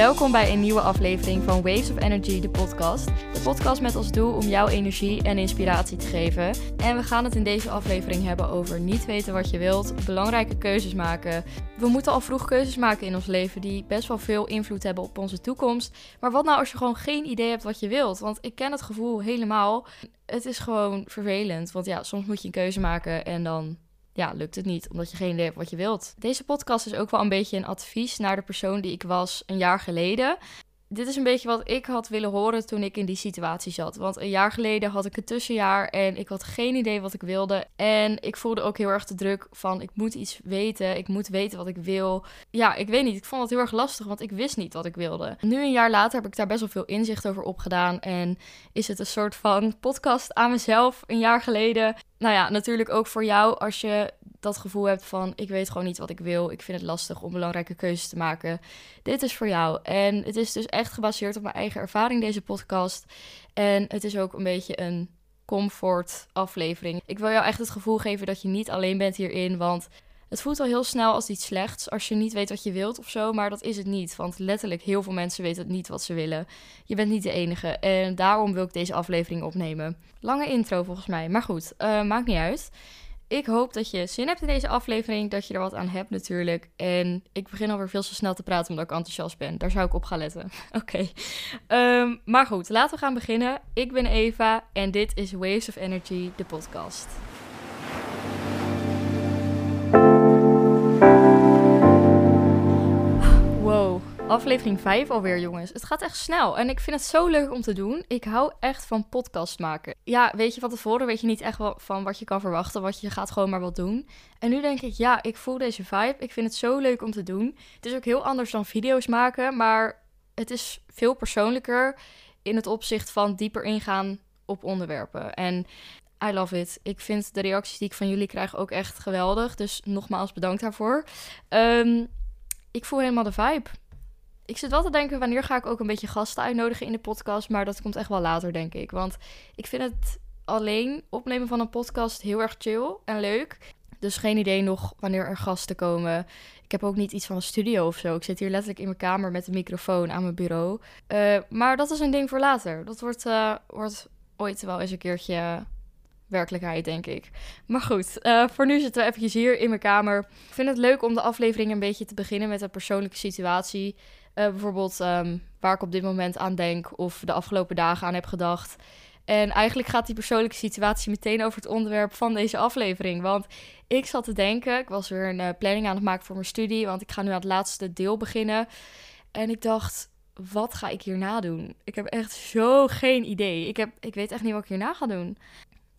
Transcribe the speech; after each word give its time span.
Welkom 0.00 0.32
bij 0.32 0.52
een 0.52 0.60
nieuwe 0.60 0.80
aflevering 0.80 1.42
van 1.42 1.62
Waves 1.62 1.90
of 1.90 2.02
Energy, 2.02 2.40
de 2.40 2.50
podcast. 2.50 3.06
De 3.06 3.40
podcast 3.44 3.80
met 3.80 3.94
als 3.94 4.10
doel 4.10 4.32
om 4.32 4.46
jouw 4.46 4.68
energie 4.68 5.22
en 5.22 5.38
inspiratie 5.38 5.96
te 5.96 6.06
geven. 6.06 6.54
En 6.76 6.96
we 6.96 7.02
gaan 7.02 7.24
het 7.24 7.34
in 7.34 7.44
deze 7.44 7.70
aflevering 7.70 8.24
hebben 8.24 8.48
over 8.48 8.80
niet 8.80 9.04
weten 9.04 9.32
wat 9.32 9.50
je 9.50 9.58
wilt, 9.58 10.04
belangrijke 10.04 10.58
keuzes 10.58 10.94
maken. 10.94 11.44
We 11.78 11.88
moeten 11.88 12.12
al 12.12 12.20
vroeg 12.20 12.44
keuzes 12.44 12.76
maken 12.76 13.06
in 13.06 13.14
ons 13.14 13.26
leven 13.26 13.60
die 13.60 13.84
best 13.84 14.08
wel 14.08 14.18
veel 14.18 14.46
invloed 14.46 14.82
hebben 14.82 15.04
op 15.04 15.18
onze 15.18 15.40
toekomst. 15.40 15.96
Maar 16.20 16.30
wat 16.30 16.44
nou 16.44 16.58
als 16.58 16.70
je 16.70 16.76
gewoon 16.76 16.96
geen 16.96 17.26
idee 17.26 17.48
hebt 17.48 17.62
wat 17.62 17.80
je 17.80 17.88
wilt? 17.88 18.18
Want 18.18 18.38
ik 18.40 18.54
ken 18.54 18.72
het 18.72 18.82
gevoel 18.82 19.22
helemaal. 19.22 19.86
Het 20.26 20.44
is 20.44 20.58
gewoon 20.58 21.04
vervelend, 21.06 21.72
want 21.72 21.86
ja, 21.86 22.02
soms 22.02 22.26
moet 22.26 22.40
je 22.40 22.46
een 22.46 22.52
keuze 22.52 22.80
maken 22.80 23.24
en 23.24 23.44
dan 23.44 23.76
ja, 24.12 24.32
lukt 24.32 24.54
het 24.54 24.64
niet, 24.64 24.88
omdat 24.88 25.10
je 25.10 25.16
geen 25.16 25.32
idee 25.32 25.44
hebt 25.44 25.56
wat 25.56 25.70
je 25.70 25.76
wilt. 25.76 26.14
Deze 26.18 26.44
podcast 26.44 26.86
is 26.86 26.94
ook 26.94 27.10
wel 27.10 27.20
een 27.20 27.28
beetje 27.28 27.56
een 27.56 27.66
advies 27.66 28.18
naar 28.18 28.36
de 28.36 28.42
persoon 28.42 28.80
die 28.80 28.92
ik 28.92 29.02
was 29.02 29.42
een 29.46 29.58
jaar 29.58 29.80
geleden 29.80 30.38
dit 30.92 31.08
is 31.08 31.16
een 31.16 31.22
beetje 31.22 31.48
wat 31.48 31.70
ik 31.70 31.86
had 31.86 32.08
willen 32.08 32.30
horen 32.30 32.66
toen 32.66 32.82
ik 32.82 32.96
in 32.96 33.06
die 33.06 33.16
situatie 33.16 33.72
zat. 33.72 33.96
Want 33.96 34.16
een 34.16 34.28
jaar 34.28 34.52
geleden 34.52 34.90
had 34.90 35.04
ik 35.04 35.16
een 35.16 35.24
tussenjaar 35.24 35.88
en 35.88 36.16
ik 36.16 36.28
had 36.28 36.42
geen 36.42 36.74
idee 36.74 37.00
wat 37.00 37.12
ik 37.12 37.22
wilde. 37.22 37.66
En 37.76 38.22
ik 38.22 38.36
voelde 38.36 38.60
ook 38.60 38.78
heel 38.78 38.88
erg 38.88 39.04
de 39.04 39.14
druk 39.14 39.46
van 39.50 39.80
ik 39.80 39.90
moet 39.94 40.14
iets 40.14 40.40
weten, 40.44 40.96
ik 40.96 41.08
moet 41.08 41.28
weten 41.28 41.58
wat 41.58 41.66
ik 41.66 41.76
wil. 41.76 42.24
Ja, 42.50 42.74
ik 42.74 42.88
weet 42.88 43.04
niet, 43.04 43.16
ik 43.16 43.24
vond 43.24 43.42
het 43.42 43.50
heel 43.50 43.58
erg 43.58 43.72
lastig, 43.72 44.06
want 44.06 44.20
ik 44.20 44.30
wist 44.30 44.56
niet 44.56 44.74
wat 44.74 44.84
ik 44.84 44.94
wilde. 44.94 45.36
Nu 45.40 45.62
een 45.62 45.72
jaar 45.72 45.90
later 45.90 46.20
heb 46.20 46.30
ik 46.30 46.36
daar 46.36 46.46
best 46.46 46.60
wel 46.60 46.68
veel 46.68 46.84
inzicht 46.84 47.28
over 47.28 47.42
opgedaan 47.42 48.00
en 48.00 48.38
is 48.72 48.88
het 48.88 48.98
een 48.98 49.06
soort 49.06 49.34
van 49.34 49.78
podcast 49.80 50.34
aan 50.34 50.50
mezelf 50.50 51.02
een 51.06 51.18
jaar 51.18 51.40
geleden. 51.40 51.94
Nou 52.20 52.34
ja, 52.34 52.50
natuurlijk 52.50 52.88
ook 52.88 53.06
voor 53.06 53.24
jou 53.24 53.58
als 53.58 53.80
je 53.80 54.12
dat 54.40 54.56
gevoel 54.56 54.84
hebt 54.84 55.04
van 55.04 55.32
ik 55.36 55.48
weet 55.48 55.68
gewoon 55.68 55.86
niet 55.86 55.98
wat 55.98 56.10
ik 56.10 56.20
wil, 56.20 56.50
ik 56.50 56.62
vind 56.62 56.78
het 56.78 56.86
lastig 56.86 57.22
om 57.22 57.32
belangrijke 57.32 57.74
keuzes 57.74 58.08
te 58.08 58.16
maken. 58.16 58.60
Dit 59.02 59.22
is 59.22 59.36
voor 59.36 59.48
jou. 59.48 59.78
En 59.82 60.22
het 60.24 60.36
is 60.36 60.52
dus 60.52 60.66
echt 60.66 60.92
gebaseerd 60.92 61.36
op 61.36 61.42
mijn 61.42 61.54
eigen 61.54 61.80
ervaring 61.80 62.20
deze 62.20 62.42
podcast. 62.42 63.04
En 63.54 63.84
het 63.88 64.04
is 64.04 64.18
ook 64.18 64.32
een 64.32 64.42
beetje 64.42 64.80
een 64.80 65.10
comfort 65.44 66.26
aflevering. 66.32 67.02
Ik 67.06 67.18
wil 67.18 67.30
jou 67.30 67.44
echt 67.44 67.58
het 67.58 67.70
gevoel 67.70 67.98
geven 67.98 68.26
dat 68.26 68.42
je 68.42 68.48
niet 68.48 68.70
alleen 68.70 68.98
bent 68.98 69.16
hierin, 69.16 69.56
want 69.56 69.88
het 70.30 70.40
voelt 70.40 70.60
al 70.60 70.66
heel 70.66 70.84
snel 70.84 71.12
als 71.12 71.28
iets 71.28 71.44
slechts 71.44 71.90
als 71.90 72.08
je 72.08 72.14
niet 72.14 72.32
weet 72.32 72.48
wat 72.48 72.62
je 72.62 72.72
wilt 72.72 72.98
of 72.98 73.08
zo, 73.08 73.32
maar 73.32 73.50
dat 73.50 73.62
is 73.62 73.76
het 73.76 73.86
niet. 73.86 74.16
Want 74.16 74.38
letterlijk 74.38 74.82
heel 74.82 75.02
veel 75.02 75.12
mensen 75.12 75.42
weten 75.42 75.66
niet 75.70 75.88
wat 75.88 76.02
ze 76.02 76.14
willen. 76.14 76.46
Je 76.84 76.94
bent 76.94 77.10
niet 77.10 77.22
de 77.22 77.32
enige 77.32 77.68
en 77.68 78.14
daarom 78.14 78.52
wil 78.52 78.64
ik 78.64 78.72
deze 78.72 78.94
aflevering 78.94 79.42
opnemen. 79.42 79.96
Lange 80.20 80.46
intro 80.46 80.82
volgens 80.82 81.06
mij, 81.06 81.28
maar 81.28 81.42
goed, 81.42 81.72
uh, 81.78 82.02
maakt 82.02 82.26
niet 82.26 82.36
uit. 82.36 82.70
Ik 83.28 83.46
hoop 83.46 83.72
dat 83.72 83.90
je 83.90 84.06
zin 84.06 84.26
hebt 84.26 84.40
in 84.40 84.46
deze 84.46 84.68
aflevering, 84.68 85.30
dat 85.30 85.46
je 85.46 85.54
er 85.54 85.60
wat 85.60 85.74
aan 85.74 85.88
hebt 85.88 86.10
natuurlijk. 86.10 86.68
En 86.76 87.24
ik 87.32 87.48
begin 87.48 87.70
alweer 87.70 87.88
veel 87.88 88.02
te 88.02 88.14
snel 88.14 88.34
te 88.34 88.42
praten 88.42 88.70
omdat 88.70 88.84
ik 88.84 88.96
enthousiast 88.96 89.38
ben. 89.38 89.58
Daar 89.58 89.70
zou 89.70 89.86
ik 89.86 89.94
op 89.94 90.04
gaan 90.04 90.18
letten. 90.18 90.50
Oké. 90.80 91.08
Ehm, 91.66 92.16
maar 92.24 92.46
goed, 92.46 92.68
laten 92.68 92.94
we 92.94 93.00
gaan 93.00 93.14
beginnen. 93.14 93.60
Ik 93.74 93.92
ben 93.92 94.06
Eva 94.06 94.64
en 94.72 94.90
dit 94.90 95.12
is 95.14 95.32
Waves 95.32 95.68
of 95.68 95.76
Energy, 95.76 96.30
de 96.36 96.44
podcast. 96.44 97.08
Aflevering 104.30 104.80
5 104.80 105.10
alweer, 105.10 105.38
jongens. 105.38 105.72
Het 105.72 105.84
gaat 105.84 106.02
echt 106.02 106.16
snel. 106.16 106.58
En 106.58 106.68
ik 106.68 106.80
vind 106.80 106.96
het 106.96 107.04
zo 107.04 107.26
leuk 107.26 107.52
om 107.52 107.60
te 107.60 107.72
doen. 107.72 108.04
Ik 108.06 108.24
hou 108.24 108.52
echt 108.60 108.86
van 108.86 109.08
podcast 109.08 109.58
maken. 109.58 109.94
Ja, 110.04 110.32
weet 110.36 110.54
je 110.54 110.60
van 110.60 110.70
tevoren 110.70 111.06
weet 111.06 111.20
je 111.20 111.26
niet 111.26 111.40
echt 111.40 111.58
van 111.76 112.04
wat 112.04 112.18
je 112.18 112.24
kan 112.24 112.40
verwachten. 112.40 112.82
Wat 112.82 113.00
je 113.00 113.10
gaat 113.10 113.30
gewoon 113.30 113.50
maar 113.50 113.60
wat 113.60 113.76
doen. 113.76 114.08
En 114.38 114.50
nu 114.50 114.60
denk 114.60 114.80
ik, 114.80 114.92
ja, 114.92 115.22
ik 115.22 115.36
voel 115.36 115.58
deze 115.58 115.84
vibe. 115.84 116.16
Ik 116.18 116.32
vind 116.32 116.46
het 116.46 116.54
zo 116.54 116.78
leuk 116.78 117.02
om 117.02 117.10
te 117.10 117.22
doen. 117.22 117.56
Het 117.74 117.86
is 117.86 117.94
ook 117.94 118.04
heel 118.04 118.24
anders 118.24 118.50
dan 118.50 118.64
video's 118.64 119.06
maken. 119.06 119.56
Maar 119.56 120.02
het 120.34 120.50
is 120.50 120.84
veel 120.88 121.14
persoonlijker 121.14 121.98
in 122.42 122.56
het 122.56 122.66
opzicht 122.66 123.10
van 123.10 123.34
dieper 123.34 123.62
ingaan 123.62 124.18
op 124.44 124.64
onderwerpen. 124.64 125.34
En 125.34 125.66
I 126.24 126.32
love 126.32 126.60
it. 126.60 126.80
Ik 126.82 127.00
vind 127.00 127.34
de 127.34 127.40
reacties 127.40 127.78
die 127.78 127.88
ik 127.88 127.94
van 127.94 128.08
jullie 128.08 128.26
krijg 128.26 128.56
ook 128.56 128.70
echt 128.70 128.98
geweldig. 128.98 129.54
Dus 129.54 129.80
nogmaals 129.84 130.32
bedankt 130.32 130.60
daarvoor. 130.60 131.04
Um, 131.48 132.08
ik 132.70 132.84
voel 132.84 133.00
helemaal 133.00 133.24
de 133.24 133.32
vibe 133.32 133.70
ik 134.50 134.58
zit 134.58 134.70
wel 134.70 134.82
te 134.82 134.90
denken, 134.90 135.18
wanneer 135.18 135.42
ga 135.42 135.56
ik 135.56 135.66
ook 135.66 135.80
een 135.80 135.86
beetje 135.86 136.06
gasten 136.06 136.42
uitnodigen 136.42 136.86
in 136.86 136.92
de 136.92 136.98
podcast? 136.98 137.48
Maar 137.48 137.64
dat 137.64 137.82
komt 137.82 137.96
echt 137.96 138.08
wel 138.08 138.20
later, 138.20 138.52
denk 138.52 138.74
ik. 138.74 138.90
Want 138.90 139.16
ik 139.54 139.66
vind 139.66 139.82
het 139.82 140.18
alleen 140.44 141.02
opnemen 141.08 141.48
van 141.48 141.60
een 141.60 141.70
podcast 141.70 142.22
heel 142.22 142.40
erg 142.40 142.54
chill 142.58 142.96
en 143.04 143.20
leuk. 143.20 143.58
Dus 143.98 144.16
geen 144.16 144.36
idee 144.36 144.62
nog 144.62 144.94
wanneer 144.98 145.26
er 145.26 145.36
gasten 145.36 145.76
komen. 145.76 146.26
Ik 146.62 146.70
heb 146.70 146.84
ook 146.84 146.96
niet 146.96 147.12
iets 147.12 147.26
van 147.26 147.36
een 147.36 147.42
studio 147.42 147.86
of 147.86 147.96
zo. 147.96 148.16
Ik 148.16 148.24
zit 148.24 148.38
hier 148.38 148.50
letterlijk 148.50 148.78
in 148.78 148.84
mijn 148.84 148.96
kamer 148.96 149.30
met 149.30 149.46
een 149.46 149.54
microfoon 149.54 150.12
aan 150.12 150.22
mijn 150.22 150.34
bureau. 150.34 150.80
Uh, 151.08 151.38
maar 151.48 151.76
dat 151.76 151.90
is 151.90 152.00
een 152.00 152.10
ding 152.10 152.28
voor 152.28 152.38
later. 152.38 152.84
Dat 152.84 153.00
wordt, 153.00 153.26
uh, 153.26 153.54
wordt 153.66 154.08
ooit 154.36 154.62
wel 154.62 154.80
eens 154.80 154.90
een 154.90 154.98
keertje 154.98 155.64
werkelijkheid, 156.26 156.84
denk 156.84 157.06
ik. 157.06 157.30
Maar 157.66 157.80
goed, 157.80 158.18
uh, 158.22 158.48
voor 158.48 158.66
nu 158.66 158.80
zitten 158.80 159.02
we 159.02 159.08
eventjes 159.08 159.34
hier 159.34 159.58
in 159.58 159.68
mijn 159.68 159.80
kamer. 159.80 160.18
Ik 160.18 160.54
vind 160.54 160.68
het 160.68 160.78
leuk 160.78 161.02
om 161.02 161.14
de 161.14 161.20
aflevering 161.20 161.72
een 161.72 161.78
beetje 161.78 162.04
te 162.04 162.14
beginnen 162.14 162.48
met 162.48 162.60
een 162.60 162.70
persoonlijke 162.70 163.16
situatie. 163.16 163.96
Uh, 164.34 164.48
bijvoorbeeld 164.48 165.00
um, 165.00 165.42
waar 165.60 165.74
ik 165.74 165.82
op 165.82 165.92
dit 165.92 166.02
moment 166.02 166.38
aan 166.38 166.54
denk 166.54 166.98
of 166.98 167.22
de 167.24 167.32
afgelopen 167.32 167.76
dagen 167.76 168.06
aan 168.06 168.14
heb 168.14 168.26
gedacht. 168.26 168.76
En 169.24 169.50
eigenlijk 169.50 169.88
gaat 169.88 170.06
die 170.06 170.14
persoonlijke 170.14 170.56
situatie 170.56 171.10
meteen 171.10 171.44
over 171.44 171.60
het 171.60 171.70
onderwerp 171.70 172.14
van 172.14 172.34
deze 172.34 172.58
aflevering. 172.58 173.22
Want 173.22 173.46
ik 173.86 174.06
zat 174.06 174.24
te 174.24 174.32
denken, 174.32 174.78
ik 174.78 174.88
was 174.88 175.08
weer 175.08 175.28
een 175.28 175.38
uh, 175.38 175.48
planning 175.58 175.86
aan 175.86 175.94
het 175.94 176.04
maken 176.04 176.24
voor 176.24 176.34
mijn 176.34 176.46
studie, 176.46 176.86
want 176.86 177.02
ik 177.02 177.12
ga 177.12 177.22
nu 177.22 177.28
aan 177.28 177.34
het 177.34 177.44
laatste 177.44 177.92
deel 177.92 178.16
beginnen. 178.16 178.68
En 179.30 179.50
ik 179.50 179.62
dacht, 179.62 180.10
wat 180.52 180.74
ga 180.74 180.88
ik 180.88 181.02
hierna 181.02 181.40
doen? 181.40 181.74
Ik 181.84 181.94
heb 181.94 182.06
echt 182.06 182.32
zo 182.32 182.86
geen 182.86 183.24
idee. 183.24 183.68
Ik, 183.68 183.76
heb, 183.76 183.90
ik 184.00 184.14
weet 184.14 184.32
echt 184.32 184.42
niet 184.42 184.52
wat 184.52 184.62
ik 184.62 184.68
hierna 184.68 184.94
ga 184.94 185.06
doen. 185.06 185.38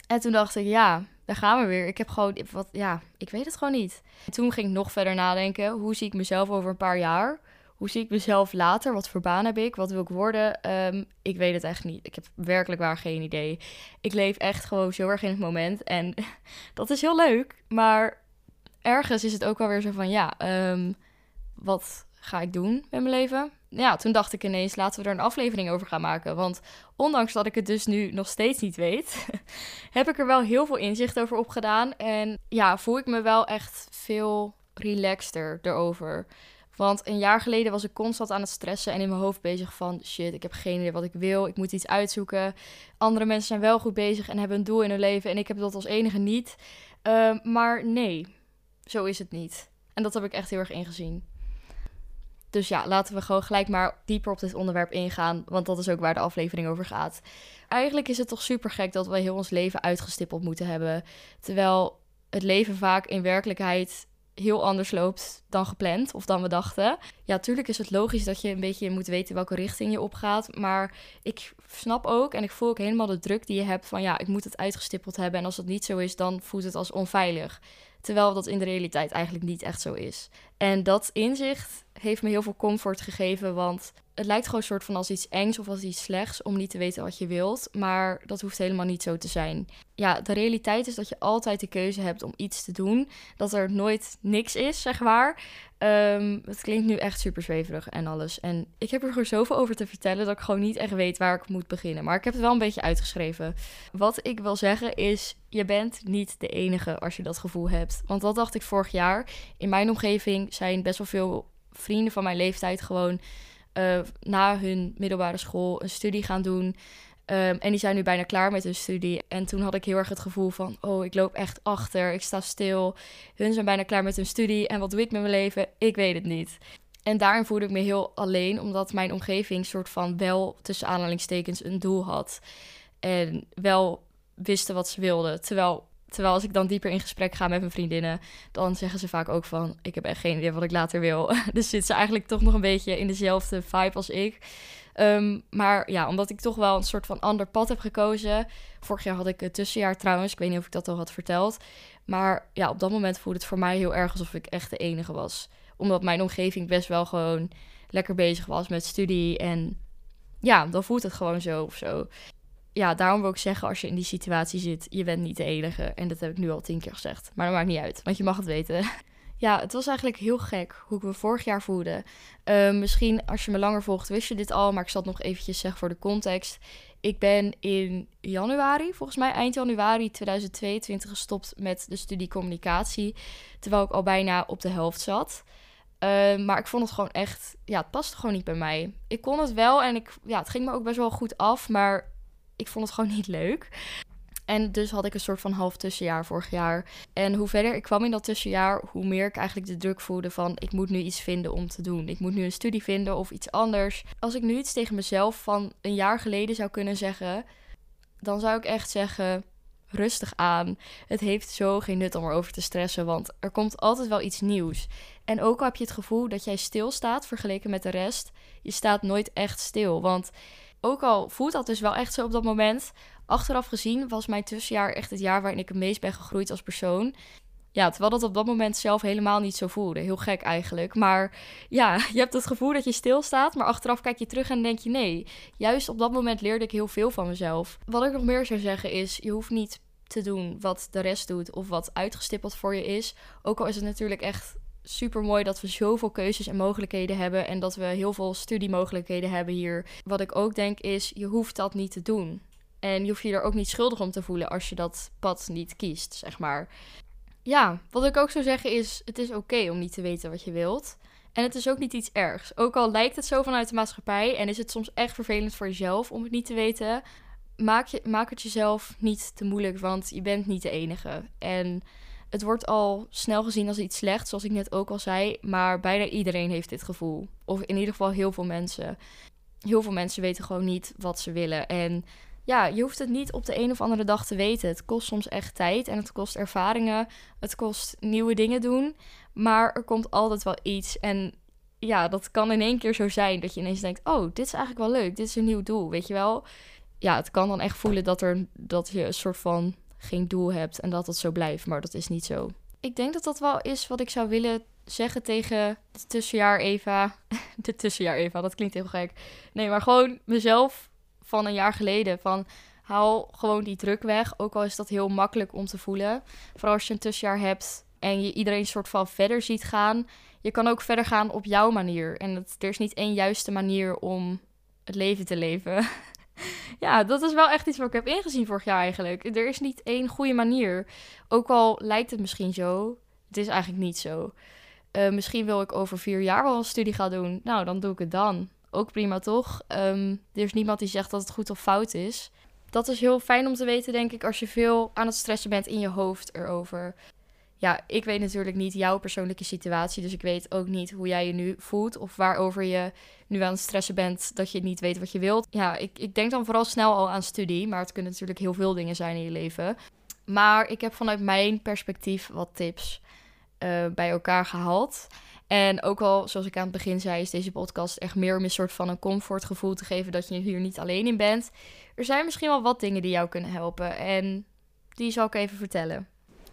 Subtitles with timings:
[0.07, 1.87] En toen dacht ik, ja, daar gaan we weer.
[1.87, 4.01] Ik heb gewoon, wat, ja, ik weet het gewoon niet.
[4.25, 7.39] En toen ging ik nog verder nadenken, hoe zie ik mezelf over een paar jaar?
[7.81, 8.93] Hoe zie ik mezelf later?
[8.93, 9.75] Wat voor baan heb ik?
[9.75, 10.61] Wat wil ik worden?
[10.61, 11.99] Ehm, ik weet het echt niet.
[12.05, 13.59] Ik heb werkelijk waar geen idee.
[14.01, 15.83] Ik leef echt gewoon zo erg in het moment.
[15.83, 16.13] En
[16.73, 17.63] dat is heel leuk.
[17.67, 18.21] Maar
[18.81, 20.33] ergens is het ook alweer zo van, ja,
[20.71, 20.95] um,
[21.55, 23.51] wat ga ik doen met mijn leven?
[23.69, 26.35] Ja, toen dacht ik ineens, laten we er een aflevering over gaan maken.
[26.35, 26.61] Want
[26.95, 29.27] ondanks dat ik het dus nu nog steeds niet weet,
[29.91, 31.93] heb ik er wel heel veel inzicht over opgedaan.
[31.93, 36.25] En ja, voel ik me wel echt veel relaxter erover.
[36.81, 39.73] Want een jaar geleden was ik constant aan het stressen en in mijn hoofd bezig
[39.73, 42.53] van shit, ik heb geen idee wat ik wil, ik moet iets uitzoeken.
[42.97, 45.47] Andere mensen zijn wel goed bezig en hebben een doel in hun leven en ik
[45.47, 46.55] heb dat als enige niet.
[47.07, 48.27] Uh, maar nee,
[48.85, 49.69] zo is het niet.
[49.93, 51.23] En dat heb ik echt heel erg ingezien.
[52.49, 55.89] Dus ja, laten we gewoon gelijk maar dieper op dit onderwerp ingaan, want dat is
[55.89, 57.21] ook waar de aflevering over gaat.
[57.67, 61.03] Eigenlijk is het toch super gek dat we heel ons leven uitgestippeld moeten hebben,
[61.39, 61.99] terwijl
[62.29, 66.97] het leven vaak in werkelijkheid heel anders loopt dan gepland of dan we dachten.
[67.23, 70.55] Ja, tuurlijk is het logisch dat je een beetje moet weten welke richting je opgaat.
[70.55, 74.01] Maar ik snap ook en ik voel ook helemaal de druk die je hebt van
[74.01, 75.39] ja, ik moet het uitgestippeld hebben.
[75.39, 77.61] En als dat niet zo is, dan voelt het als onveilig.
[78.01, 80.29] Terwijl dat in de realiteit eigenlijk niet echt zo is.
[80.57, 84.83] En dat inzicht heeft me heel veel comfort gegeven, want het lijkt gewoon een soort
[84.83, 87.69] van als iets engs of als iets slechts om niet te weten wat je wilt.
[87.71, 89.67] Maar dat hoeft helemaal niet zo te zijn.
[89.95, 93.09] Ja, de realiteit is dat je altijd de keuze hebt om iets te doen.
[93.35, 95.43] Dat er nooit niks is, zeg maar.
[95.77, 98.39] Um, het klinkt nu echt super zweverig en alles.
[98.39, 101.17] En ik heb er gewoon zoveel over te vertellen dat ik gewoon niet echt weet
[101.17, 102.03] waar ik moet beginnen.
[102.03, 103.55] Maar ik heb het wel een beetje uitgeschreven.
[103.91, 108.01] Wat ik wil zeggen is, je bent niet de enige als je dat gevoel hebt.
[108.05, 109.29] Want dat dacht ik vorig jaar.
[109.57, 113.19] In mijn omgeving zijn best wel veel vrienden van mijn leeftijd gewoon
[113.73, 116.75] uh, na hun middelbare school een studie gaan doen.
[117.25, 119.21] Ehm, en die zijn nu bijna klaar met hun studie.
[119.27, 122.21] En toen had ik heel erg het gevoel van: oh, ik loop echt achter, ik
[122.21, 122.95] sta stil.
[123.35, 124.67] Hun zijn bijna klaar met hun studie.
[124.67, 125.67] En wat doe ik met mijn leven?
[125.77, 126.57] Ik weet het niet.
[127.03, 131.63] En daarin voelde ik me heel alleen, omdat mijn omgeving soort van wel tussen aanhalingstekens
[131.63, 132.39] een doel had.
[132.99, 134.03] En wel
[134.33, 135.41] wisten wat ze wilden.
[135.41, 138.19] Terwijl, terwijl als ik dan dieper in gesprek ga met mijn vriendinnen,
[138.51, 141.27] dan zeggen ze vaak ook van: Ik heb echt geen idee wat ik later wil.
[141.53, 144.37] dus zitten ze eigenlijk toch nog een beetje in dezelfde vibe als ik.
[144.93, 148.47] Ehm, maar ja, omdat ik toch wel een soort van ander pad heb gekozen.
[148.79, 150.31] Vorig jaar had ik het tussenjaar trouwens.
[150.31, 151.57] Ik weet niet of ik dat al had verteld.
[152.05, 154.77] Maar ja, op dat moment voelde het voor mij heel erg alsof ik echt de
[154.77, 155.49] enige was.
[155.75, 157.51] Omdat mijn omgeving best wel gewoon
[157.89, 159.37] lekker bezig was met studie.
[159.37, 159.79] En
[160.39, 162.07] ja, dan voelt het gewoon zo of zo.
[162.73, 165.43] Ja, daarom wil ik zeggen, als je in die situatie zit, je bent niet de
[165.43, 165.83] enige.
[165.83, 167.31] En dat heb ik nu al tien keer gezegd.
[167.35, 168.85] Maar dat maakt niet uit, want je mag het weten.
[169.37, 172.03] Ja, het was eigenlijk heel gek hoe ik me vorig jaar voelde.
[172.45, 175.11] Uh, misschien als je me langer volgt, wist je dit al, maar ik zal het
[175.11, 176.57] nog eventjes zeggen voor de context.
[176.99, 183.15] Ik ben in januari, volgens mij eind januari 2022, gestopt met de studie communicatie.
[183.59, 185.43] Terwijl ik al bijna op de helft zat.
[185.99, 188.93] Uh, maar ik vond het gewoon echt, ja, het paste gewoon niet bij mij.
[189.07, 191.69] Ik kon het wel en ik, ja, het ging me ook best wel goed af,
[191.69, 192.11] maar
[192.61, 193.67] ik vond het gewoon niet leuk.
[194.45, 196.85] En dus had ik een soort van half tussenjaar vorig jaar.
[197.13, 200.31] En hoe verder ik kwam in dat tussenjaar, hoe meer ik eigenlijk de druk voelde
[200.31, 202.07] van ik moet nu iets vinden om te doen.
[202.07, 204.03] Ik moet nu een studie vinden of iets anders.
[204.19, 207.45] Als ik nu iets tegen mezelf van een jaar geleden zou kunnen zeggen,
[208.19, 209.43] dan zou ik echt zeggen:
[209.87, 210.77] rustig aan.
[211.07, 214.41] Het heeft zo geen nut om erover te stressen, want er komt altijd wel iets
[214.41, 214.87] nieuws.
[215.25, 218.31] En ook al heb je het gevoel dat jij stilstaat vergeleken met de rest,
[218.61, 220.01] je staat nooit echt stil.
[220.01, 220.31] Want
[220.81, 222.91] ook al voelt dat dus wel echt zo op dat moment,
[223.25, 226.61] achteraf gezien was mijn tussenjaar echt het jaar waarin ik het meest ben gegroeid als
[226.61, 227.15] persoon.
[227.71, 229.99] Ja, terwijl dat op dat moment zelf helemaal niet zo voelde.
[229.99, 230.95] Heel gek eigenlijk.
[230.95, 231.37] Maar
[231.69, 234.79] ja, je hebt het gevoel dat je stilstaat, maar achteraf kijk je terug en denk
[234.79, 235.27] je nee.
[235.57, 237.77] Juist op dat moment leerde ik heel veel van mezelf.
[237.85, 241.27] Wat ik nog meer zou zeggen is, je hoeft niet te doen wat de rest
[241.27, 243.15] doet of wat uitgestippeld voor je is.
[243.41, 247.47] Ook al is het natuurlijk echt super mooi dat we zoveel keuzes en mogelijkheden hebben
[247.47, 249.85] en dat we heel veel studiemogelijkheden hebben hier.
[250.03, 252.41] Wat ik ook denk is, je hoeft dat niet te doen.
[252.79, 255.47] En je hoeft je er ook niet schuldig om te voelen als je dat pad
[255.51, 256.69] niet kiest, zeg maar.
[257.43, 260.43] Ja, wat ik ook zou zeggen is: het is oké om niet te weten wat
[260.43, 260.97] je wilt.
[261.33, 262.57] En het is ook niet iets ergs.
[262.57, 265.67] Ook al lijkt het zo vanuit de maatschappij en is het soms echt vervelend voor
[265.67, 267.01] jezelf om het niet te weten,
[267.55, 271.23] maak, je, maak het jezelf niet te moeilijk, want je bent niet de enige.
[271.37, 271.81] En
[272.31, 275.37] het wordt al snel gezien als iets slechts, zoals ik net ook al zei.
[275.41, 277.27] Maar bijna iedereen heeft dit gevoel.
[277.45, 278.97] Of in ieder geval heel veel mensen.
[279.59, 281.67] Heel veel mensen weten gewoon niet wat ze willen.
[281.67, 282.05] En
[282.43, 284.69] ja, je hoeft het niet op de een of andere dag te weten.
[284.69, 287.07] Het kost soms echt tijd en het kost ervaringen.
[287.39, 288.95] Het kost nieuwe dingen doen.
[289.33, 290.99] Maar er komt altijd wel iets.
[290.99, 291.33] En
[291.79, 294.53] ja, dat kan in één keer zo zijn dat je ineens denkt: Oh, dit is
[294.53, 295.15] eigenlijk wel leuk.
[295.15, 295.89] Dit is een nieuw doel.
[295.89, 296.45] Weet je wel?
[296.99, 300.53] Ja, het kan dan echt voelen dat, er, dat je een soort van geen doel
[300.53, 301.65] hebt en dat het zo blijft.
[301.65, 302.49] Maar dat is niet zo.
[302.79, 307.15] Ik denk dat dat wel is wat ik zou willen zeggen tegen de tussenjaar Eva.
[307.55, 309.11] De tussenjaar Eva, dat klinkt heel gek.
[309.53, 310.89] Nee, maar gewoon mezelf
[311.21, 312.19] van een jaar geleden.
[312.19, 312.45] Van
[312.81, 314.33] haal gewoon die druk weg.
[314.37, 316.23] Ook al is dat heel makkelijk om te voelen.
[316.53, 320.07] Vooral als je een tussenjaar hebt en je iedereen soort van verder ziet gaan.
[320.41, 322.17] Je kan ook verder gaan op jouw manier.
[322.17, 324.39] En er is niet één juiste manier om
[324.83, 325.87] het leven te leven.
[326.79, 329.25] ja, dat is wel echt iets wat ik heb ingezien vorig jaar eigenlijk.
[329.25, 330.85] Er is niet één goede manier.
[331.27, 334.33] Ook al lijkt het misschien zo, het is eigenlijk niet zo.
[334.97, 337.41] Uh, misschien wil ik over vier jaar wel een studie gaan doen.
[337.43, 338.49] Nou, dan doe ik het dan.
[338.69, 339.61] Ook prima toch?
[339.67, 342.31] Um, er is niemand die zegt dat het goed of fout is.
[342.69, 345.49] Dat is heel fijn om te weten, denk ik, als je veel aan het stressen
[345.49, 346.95] bent in je hoofd erover.
[347.61, 351.27] Ja, ik weet natuurlijk niet jouw persoonlijke situatie, dus ik weet ook niet hoe jij
[351.27, 352.91] je nu voelt of waarover je
[353.27, 355.47] nu aan het stressen bent dat je niet weet wat je wilt.
[355.49, 358.53] Ja, ik, ik denk dan vooral snel al aan studie, maar het kunnen natuurlijk heel
[358.53, 359.77] veel dingen zijn in je leven.
[360.25, 363.01] Maar ik heb vanuit mijn perspectief wat tips
[363.59, 365.07] uh, bij elkaar gehaald.
[365.47, 368.43] En ook al, zoals ik aan het begin zei, is deze podcast echt meer om
[368.43, 371.51] een soort van een comfortgevoel te geven dat je hier niet alleen in bent.
[371.95, 374.45] Er zijn misschien wel wat dingen die jou kunnen helpen en
[374.89, 376.07] die zal ik even vertellen.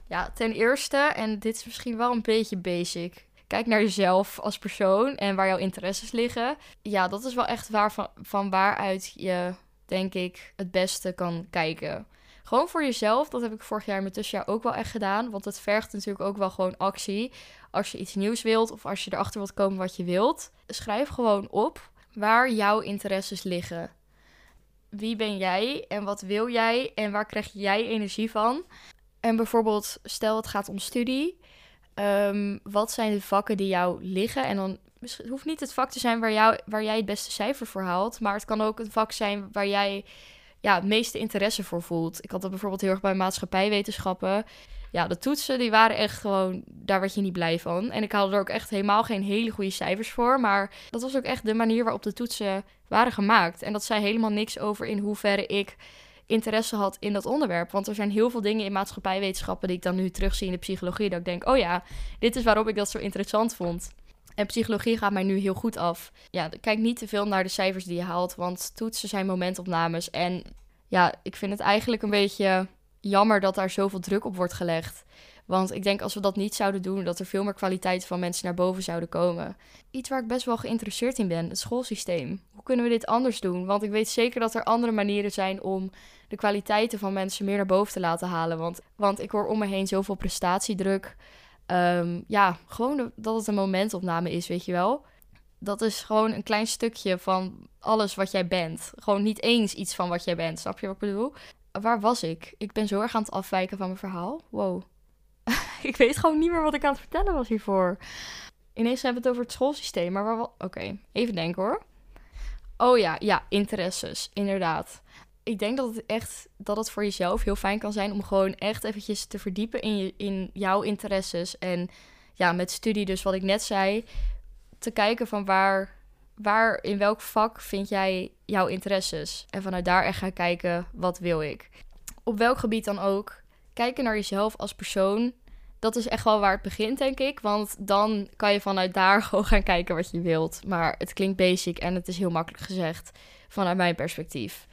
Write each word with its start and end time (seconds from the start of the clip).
Ja, 0.09 0.31
ten 0.35 0.53
eerste, 0.53 0.97
en 0.97 1.39
dit 1.39 1.55
is 1.55 1.65
misschien 1.65 1.97
wel 1.97 2.13
een 2.13 2.23
beetje 2.23 2.57
basic. 2.57 3.27
Kijk 3.47 3.67
naar 3.67 3.81
jezelf 3.81 4.39
als 4.39 4.59
persoon 4.59 5.17
en 5.17 5.37
waar 5.37 5.47
jouw 5.47 5.57
interesses 5.57 6.11
liggen. 6.11 6.57
Ja, 6.83 7.09
dat 7.09 7.25
is 7.25 7.35
wel 7.35 7.47
echt 7.47 7.69
waar 7.69 7.93
van, 7.93 8.09
van 8.23 8.51
waaruit 8.51 9.13
je, 9.15 9.55
denk 9.87 10.15
ik, 10.15 10.53
het 10.57 10.71
beste 10.71 11.13
kan 11.13 11.47
kijken. 11.51 12.07
Gewoon 12.43 12.69
voor 12.69 12.83
jezelf, 12.83 13.29
dat 13.29 13.43
heb 13.43 13.53
ik 13.53 13.63
vorig 13.63 13.85
jaar 13.85 14.01
mijn 14.01 14.13
tussenjaar 14.13 14.47
ook 14.47 14.63
wel 14.63 14.75
echt 14.75 14.91
gedaan. 14.91 15.31
Want 15.31 15.45
het 15.45 15.61
vergt 15.61 15.93
natuurlijk 15.93 16.25
ook 16.25 16.37
wel 16.37 16.51
gewoon 16.51 16.77
actie. 16.77 17.33
Als 17.71 17.93
je 17.93 17.99
iets 17.99 18.15
nieuws 18.15 18.43
wilt 18.43 18.71
of 18.71 18.87
als 18.87 19.05
je 19.05 19.13
erachter 19.13 19.39
wilt 19.41 19.55
komen 19.55 19.79
wat 19.79 19.97
je 19.97 20.05
wilt. 20.05 20.51
Schrijf 20.67 21.09
gewoon 21.09 21.51
op 21.51 21.91
waar 22.15 22.51
jouw 22.51 22.81
interesses 22.81 23.43
liggen. 23.43 23.91
Wie 24.89 25.17
ben 25.17 25.37
jij 25.37 25.85
en 25.89 26.05
wat 26.05 26.21
wil 26.21 26.49
jij 26.49 26.93
en 26.95 27.13
waar 27.13 27.27
krijg 27.27 27.51
jij 27.53 27.87
energie 27.87 28.31
van? 28.31 28.65
En 29.29 29.37
bijvoorbeeld, 29.37 29.99
stel 30.05 30.37
het 30.37 30.47
gaat 30.47 30.69
om 30.69 30.79
studie. 30.79 31.39
Um, 31.95 32.61
wat 32.63 32.91
zijn 32.91 33.13
de 33.13 33.21
vakken 33.21 33.57
die 33.57 33.67
jou 33.67 34.05
liggen? 34.05 34.45
En 34.45 34.57
dan 34.57 34.79
het 35.01 35.23
hoeft 35.29 35.45
niet 35.45 35.61
het 35.61 35.73
vak 35.73 35.91
te 35.91 35.99
zijn 35.99 36.21
waar, 36.21 36.61
waar 36.67 36.83
jij 36.83 36.97
het 36.97 37.05
beste 37.05 37.31
cijfer 37.31 37.67
voor 37.67 37.83
haalt. 37.83 38.21
Maar 38.21 38.35
het 38.35 38.45
kan 38.45 38.61
ook 38.61 38.79
een 38.79 38.91
vak 38.91 39.13
zijn 39.13 39.49
waar 39.53 39.67
jij 39.67 40.05
ja, 40.61 40.75
het 40.75 40.85
meeste 40.85 41.19
interesse 41.19 41.65
voor 41.65 41.83
voelt. 41.83 42.25
Ik 42.25 42.31
had 42.31 42.41
dat 42.41 42.51
bijvoorbeeld 42.51 42.81
heel 42.81 42.91
erg 42.91 43.01
bij 43.01 43.15
maatschappijwetenschappen. 43.15 44.45
Ja, 44.93 45.07
de 45.07 45.19
toetsen 45.19 45.59
die 45.59 45.71
waren 45.71 45.97
echt 45.97 46.19
gewoon, 46.19 46.63
daar 46.67 47.01
werd 47.01 47.15
je 47.15 47.21
niet 47.21 47.33
blij 47.33 47.59
van. 47.59 47.91
En 47.91 48.03
ik 48.03 48.13
haalde 48.13 48.35
er 48.35 48.41
ook 48.41 48.49
echt 48.49 48.71
helemaal 48.71 49.03
geen 49.03 49.23
hele 49.23 49.51
goede 49.51 49.71
cijfers 49.71 50.11
voor. 50.11 50.41
Maar 50.41 50.71
dat 50.91 51.03
was 51.03 51.17
ook 51.17 51.25
echt 51.25 51.47
de 51.47 51.55
manier 51.55 51.85
waarop 51.85 52.03
de 52.03 52.13
toetsen 52.13 52.65
waren 52.89 53.13
gemaakt. 53.13 53.63
En 53.63 53.73
dat 53.73 53.85
zei 53.85 54.01
helemaal 54.01 54.31
niks 54.31 54.59
over 54.59 54.87
in 54.87 54.99
hoeverre 54.99 55.47
ik 55.47 55.77
interesse 56.29 56.77
had 56.77 56.97
in 57.01 57.13
dat 57.13 57.27
onderwerp. 57.27 57.71
Want 57.71 57.87
er 57.87 57.95
zijn 57.95 58.11
heel 58.11 58.31
veel 58.31 58.41
dingen 58.41 58.65
in 58.65 58.73
maatschappijwetenschappen 58.73 59.69
die 59.69 59.77
ik 59.77 59.83
dan 59.83 59.95
nu 59.95 60.11
terugzie 60.11 60.47
in 60.47 60.53
de 60.53 60.59
psychologie. 60.59 61.09
Dat 61.09 61.19
ik 61.19 61.25
denk, 61.25 61.47
oh 61.47 61.57
ja, 61.57 61.83
dit 62.19 62.37
is 62.37 62.45
waarom 62.45 62.69
ik 62.69 62.77
dat 62.77 62.91
zo 62.91 62.99
interessant 62.99 63.55
vond. 63.55 63.91
En 64.35 64.47
psychologie 64.47 64.99
gaat 64.99 65.13
mij 65.13 65.23
nu 65.23 65.39
heel 65.39 65.55
goed 65.55 65.77
af. 65.77 66.13
Ja, 66.31 66.51
kijk 66.61 66.79
niet 66.79 66.99
te 66.99 67.09
veel 67.09 67.27
naar 67.27 67.43
de 67.43 67.49
cijfers 67.49 67.85
die 67.85 67.97
je 67.97 68.03
haalt, 68.03 68.35
want 68.35 68.77
toetsen 68.77 69.09
zijn 69.09 69.27
momentopnames. 69.27 70.11
En 70.11 70.43
ja, 70.89 71.15
ik 71.23 71.37
vind 71.37 71.53
het 71.53 71.61
eigenlijk 71.61 72.03
een 72.03 72.11
beetje 72.11 72.67
jammer 73.01 73.41
dat 73.41 73.55
daar 73.55 73.71
zoveel 73.71 74.01
druk 74.01 74.25
op 74.25 74.37
wordt 74.37 74.53
gelegd. 74.53 75.05
Want 75.47 75.75
ik 75.75 75.83
denk 75.83 76.03
als 76.03 76.15
we 76.15 76.21
dat 76.21 76.37
niet 76.37 76.55
zouden 76.55 76.83
doen, 76.83 77.05
dat 77.05 77.19
er 77.19 77.27
veel 77.27 77.45
meer 77.45 77.55
kwaliteit 77.55 78.07
van 78.07 78.19
mensen 78.19 78.45
naar 78.45 78.55
boven 78.55 78.83
zouden 78.83 79.09
komen. 79.09 79.57
Iets 79.91 80.09
waar 80.09 80.21
ik 80.21 80.27
best 80.29 80.45
wel 80.45 80.57
geïnteresseerd 80.57 81.19
in 81.19 81.29
ben, 81.29 81.49
het 81.49 81.59
schoolsysteem. 81.59 82.43
Hoe 82.53 82.63
kunnen 82.63 82.85
we 82.85 82.91
dit 82.91 83.07
anders 83.07 83.41
doen? 83.41 83.67
Want 83.67 83.83
ik 83.83 83.91
weet 83.91 84.09
zeker 84.09 84.41
dat 84.41 84.55
er 84.55 84.65
andere 84.65 84.93
manieren 84.93 85.33
zijn 85.33 85.63
om 85.63 85.91
de 86.29 86.37
kwaliteiten 86.37 86.99
van 86.99 87.13
mensen 87.13 87.45
meer 87.45 87.57
naar 87.57 87.67
boven 87.67 87.93
te 87.93 88.01
laten 88.01 88.29
halen. 88.29 88.59
Want, 88.59 88.81
want 88.97 89.21
ik 89.21 89.31
hoor 89.31 89.47
om 89.47 89.59
me 89.59 89.67
heen 89.67 89.87
zoveel 89.87 90.15
prestatiedruk. 90.15 91.17
Um, 91.67 92.25
ja, 92.27 92.57
gewoon 92.67 93.13
dat 93.17 93.37
het 93.37 93.47
een 93.47 93.55
momentopname 93.55 94.33
is, 94.33 94.49
weet 94.49 94.65
je 94.65 94.73
wel. 94.73 95.05
Dat 95.59 95.81
is 95.81 96.03
gewoon 96.03 96.33
een 96.33 96.43
klein 96.43 96.67
stukje 96.67 97.19
van 97.19 97.69
alles 97.79 98.15
wat 98.15 98.31
jij 98.31 98.47
bent. 98.47 98.93
Gewoon 98.97 99.23
niet 99.23 99.43
eens 99.43 99.75
iets 99.75 99.95
van 99.95 100.09
wat 100.09 100.25
jij 100.25 100.37
bent. 100.37 100.59
Snap 100.59 100.79
je 100.79 100.87
wat 100.87 100.95
ik 100.95 101.01
bedoel? 101.01 101.33
Waar 101.81 102.01
was 102.01 102.23
ik? 102.23 102.55
Ik 102.59 102.73
ben 102.73 102.89
zo 102.89 103.01
erg 103.01 103.15
aan 103.15 103.23
het 103.23 103.31
afwijken 103.31 103.77
van 103.77 103.87
mijn 103.87 103.99
verhaal. 103.99 104.41
Wow. 104.49 104.83
ik 105.83 105.97
weet 105.97 106.17
gewoon 106.17 106.39
niet 106.39 106.51
meer 106.51 106.63
wat 106.63 106.75
ik 106.75 106.85
aan 106.85 106.91
het 106.93 107.01
vertellen 107.01 107.35
was 107.35 107.49
hiervoor. 107.49 107.97
Ineens 108.75 109.03
hebben 109.03 109.23
we 109.23 109.29
het 109.29 109.37
over 109.37 109.49
het 109.49 109.57
schoolsysteem. 109.57 110.13
Maar 110.13 110.25
waar. 110.25 110.47
Oké, 110.59 110.99
even 111.13 111.35
denken 111.35 111.63
hoor. 111.63 111.83
Oh 112.77 112.99
ja, 112.99 113.17
ja, 113.19 113.43
interesses. 113.49 114.31
Inderdaad 114.33 115.03
ik 115.49 115.59
denk 115.59 115.77
dat 115.77 115.95
het 115.95 116.07
echt 116.07 116.49
dat 116.57 116.77
het 116.77 116.91
voor 116.91 117.05
jezelf 117.05 117.45
heel 117.45 117.57
fijn 117.57 117.79
kan 117.79 117.93
zijn 117.93 118.13
om 118.13 118.23
gewoon 118.23 118.55
echt 118.55 118.85
eventjes 118.85 119.25
te 119.25 119.39
verdiepen 119.39 119.81
in, 119.81 119.97
je, 119.97 120.15
in 120.17 120.51
jouw 120.53 120.83
interesses. 120.83 121.59
En 121.59 121.89
ja, 122.35 122.53
met 122.53 122.71
studie, 122.71 123.05
dus 123.05 123.23
wat 123.23 123.35
ik 123.35 123.43
net 123.43 123.63
zei, 123.63 124.05
te 124.79 124.91
kijken 124.91 125.27
van 125.27 125.45
waar, 125.45 125.97
waar 126.43 126.79
in 126.83 126.99
welk 126.99 127.21
vak 127.21 127.61
vind 127.61 127.89
jij 127.89 128.33
jouw 128.45 128.67
interesses. 128.67 129.47
En 129.51 129.63
vanuit 129.63 129.85
daar 129.85 130.05
echt 130.05 130.19
gaan 130.19 130.33
kijken, 130.33 130.87
wat 130.93 131.19
wil 131.19 131.43
ik. 131.43 131.71
Op 132.23 132.39
welk 132.39 132.59
gebied 132.59 132.85
dan 132.85 132.99
ook. 132.99 133.43
Kijken 133.73 134.05
naar 134.05 134.15
jezelf 134.15 134.57
als 134.57 134.75
persoon. 134.75 135.33
Dat 135.79 135.97
is 135.97 136.09
echt 136.09 136.25
wel 136.25 136.41
waar 136.41 136.53
het 136.53 136.63
begint, 136.63 136.99
denk 136.99 137.21
ik. 137.21 137.41
Want 137.41 137.77
dan 137.79 138.29
kan 138.37 138.53
je 138.53 138.61
vanuit 138.61 138.95
daar 138.95 139.23
gewoon 139.29 139.45
gaan 139.45 139.63
kijken 139.63 139.95
wat 139.95 140.11
je 140.11 140.21
wilt. 140.21 140.61
Maar 140.67 140.95
het 140.99 141.13
klinkt 141.13 141.37
basic 141.37 141.79
en 141.79 141.95
het 141.95 142.09
is 142.09 142.19
heel 142.19 142.31
makkelijk 142.31 142.63
gezegd 142.63 143.19
vanuit 143.49 143.77
mijn 143.77 143.95
perspectief. 143.95 144.67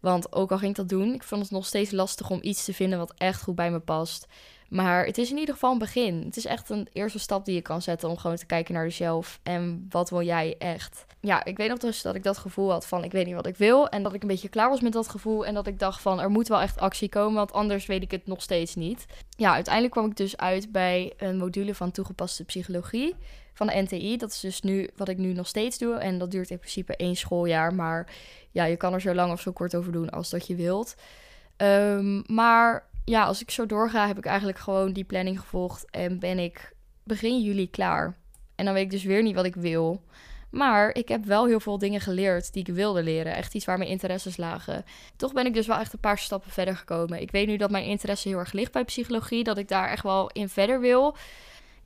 Want 0.00 0.32
ook 0.32 0.50
al 0.50 0.58
ging 0.58 0.70
ik 0.70 0.76
dat 0.76 0.88
doen, 0.88 1.14
ik 1.14 1.22
vond 1.22 1.42
het 1.42 1.50
nog 1.50 1.66
steeds 1.66 1.90
lastig 1.90 2.30
om 2.30 2.38
iets 2.42 2.64
te 2.64 2.74
vinden 2.74 2.98
wat 2.98 3.14
echt 3.16 3.42
goed 3.42 3.54
bij 3.54 3.70
me 3.70 3.78
past. 3.78 4.26
Maar 4.68 5.06
het 5.06 5.18
is 5.18 5.30
in 5.30 5.38
ieder 5.38 5.54
geval 5.54 5.72
een 5.72 5.78
begin. 5.78 6.22
Het 6.24 6.36
is 6.36 6.44
echt 6.44 6.70
een 6.70 6.88
eerste 6.92 7.18
stap 7.18 7.44
die 7.44 7.54
je 7.54 7.60
kan 7.60 7.82
zetten 7.82 8.08
om 8.08 8.16
gewoon 8.16 8.36
te 8.36 8.46
kijken 8.46 8.74
naar 8.74 8.82
jezelf. 8.82 9.40
En 9.42 9.86
wat 9.90 10.10
wil 10.10 10.22
jij 10.22 10.54
echt? 10.58 11.06
Ja, 11.20 11.44
ik 11.44 11.56
weet 11.56 11.68
nog 11.68 11.78
dus 11.78 12.02
dat 12.02 12.14
ik 12.14 12.22
dat 12.22 12.38
gevoel 12.38 12.70
had 12.70 12.86
van 12.86 13.04
ik 13.04 13.12
weet 13.12 13.26
niet 13.26 13.34
wat 13.34 13.46
ik 13.46 13.56
wil. 13.56 13.88
En 13.88 14.02
dat 14.02 14.14
ik 14.14 14.22
een 14.22 14.28
beetje 14.28 14.48
klaar 14.48 14.68
was 14.68 14.80
met 14.80 14.92
dat 14.92 15.08
gevoel. 15.08 15.46
En 15.46 15.54
dat 15.54 15.66
ik 15.66 15.78
dacht 15.78 16.00
van 16.00 16.20
er 16.20 16.30
moet 16.30 16.48
wel 16.48 16.60
echt 16.60 16.78
actie 16.78 17.08
komen, 17.08 17.34
want 17.34 17.52
anders 17.52 17.86
weet 17.86 18.02
ik 18.02 18.10
het 18.10 18.26
nog 18.26 18.42
steeds 18.42 18.74
niet. 18.74 19.06
Ja, 19.36 19.52
uiteindelijk 19.52 19.94
kwam 19.94 20.06
ik 20.06 20.16
dus 20.16 20.36
uit 20.36 20.72
bij 20.72 21.12
een 21.16 21.36
module 21.36 21.74
van 21.74 21.90
toegepaste 21.90 22.44
psychologie 22.44 23.14
van 23.56 23.66
de 23.66 23.82
NTI. 23.82 24.16
Dat 24.16 24.30
is 24.30 24.40
dus 24.40 24.60
nu 24.60 24.90
wat 24.96 25.08
ik 25.08 25.18
nu 25.18 25.32
nog 25.32 25.46
steeds 25.46 25.78
doe. 25.78 25.94
En 25.94 26.18
dat 26.18 26.30
duurt 26.30 26.50
in 26.50 26.58
principe 26.58 26.96
één 26.96 27.16
schooljaar. 27.16 27.74
Maar 27.74 28.12
ja, 28.50 28.64
je 28.64 28.76
kan 28.76 28.92
er 28.92 29.00
zo 29.00 29.14
lang 29.14 29.32
of 29.32 29.40
zo 29.40 29.52
kort 29.52 29.74
over 29.74 29.92
doen 29.92 30.10
als 30.10 30.30
dat 30.30 30.46
je 30.46 30.54
wilt. 30.54 30.94
Ehm, 31.56 32.34
maar 32.34 32.86
ja, 33.06 33.24
als 33.24 33.42
ik 33.42 33.50
zo 33.50 33.66
doorga, 33.66 34.06
heb 34.06 34.18
ik 34.18 34.26
eigenlijk 34.26 34.58
gewoon 34.58 34.92
die 34.92 35.04
planning 35.04 35.40
gevolgd. 35.40 35.90
En 35.90 36.18
ben 36.18 36.38
ik 36.38 36.72
begin 37.04 37.40
juli 37.42 37.70
klaar. 37.70 38.16
En 38.54 38.64
dan 38.64 38.74
weet 38.74 38.84
ik 38.84 38.90
dus 38.90 39.04
weer 39.04 39.22
niet 39.22 39.34
wat 39.34 39.44
ik 39.44 39.54
wil. 39.54 40.04
Maar 40.50 40.94
ik 40.94 41.08
heb 41.08 41.24
wel 41.24 41.46
heel 41.46 41.60
veel 41.60 41.78
dingen 41.78 42.00
geleerd 42.00 42.52
die 42.52 42.66
ik 42.66 42.74
wilde 42.74 43.02
leren. 43.02 43.34
Echt 43.34 43.54
iets 43.54 43.64
waar 43.64 43.78
mijn 43.78 43.90
interesses 43.90 44.36
lagen. 44.36 44.84
Toch 45.16 45.32
ben 45.32 45.46
ik 45.46 45.54
dus 45.54 45.66
wel 45.66 45.78
echt 45.78 45.92
een 45.92 46.00
paar 46.00 46.18
stappen 46.18 46.50
verder 46.50 46.76
gekomen. 46.76 47.20
Ik 47.20 47.30
weet 47.30 47.46
nu 47.46 47.56
dat 47.56 47.70
mijn 47.70 47.84
interesse 47.84 48.28
heel 48.28 48.38
erg 48.38 48.52
ligt 48.52 48.72
bij 48.72 48.84
psychologie. 48.84 49.44
Dat 49.44 49.58
ik 49.58 49.68
daar 49.68 49.88
echt 49.90 50.02
wel 50.02 50.30
in 50.32 50.48
verder 50.48 50.80
wil. 50.80 51.16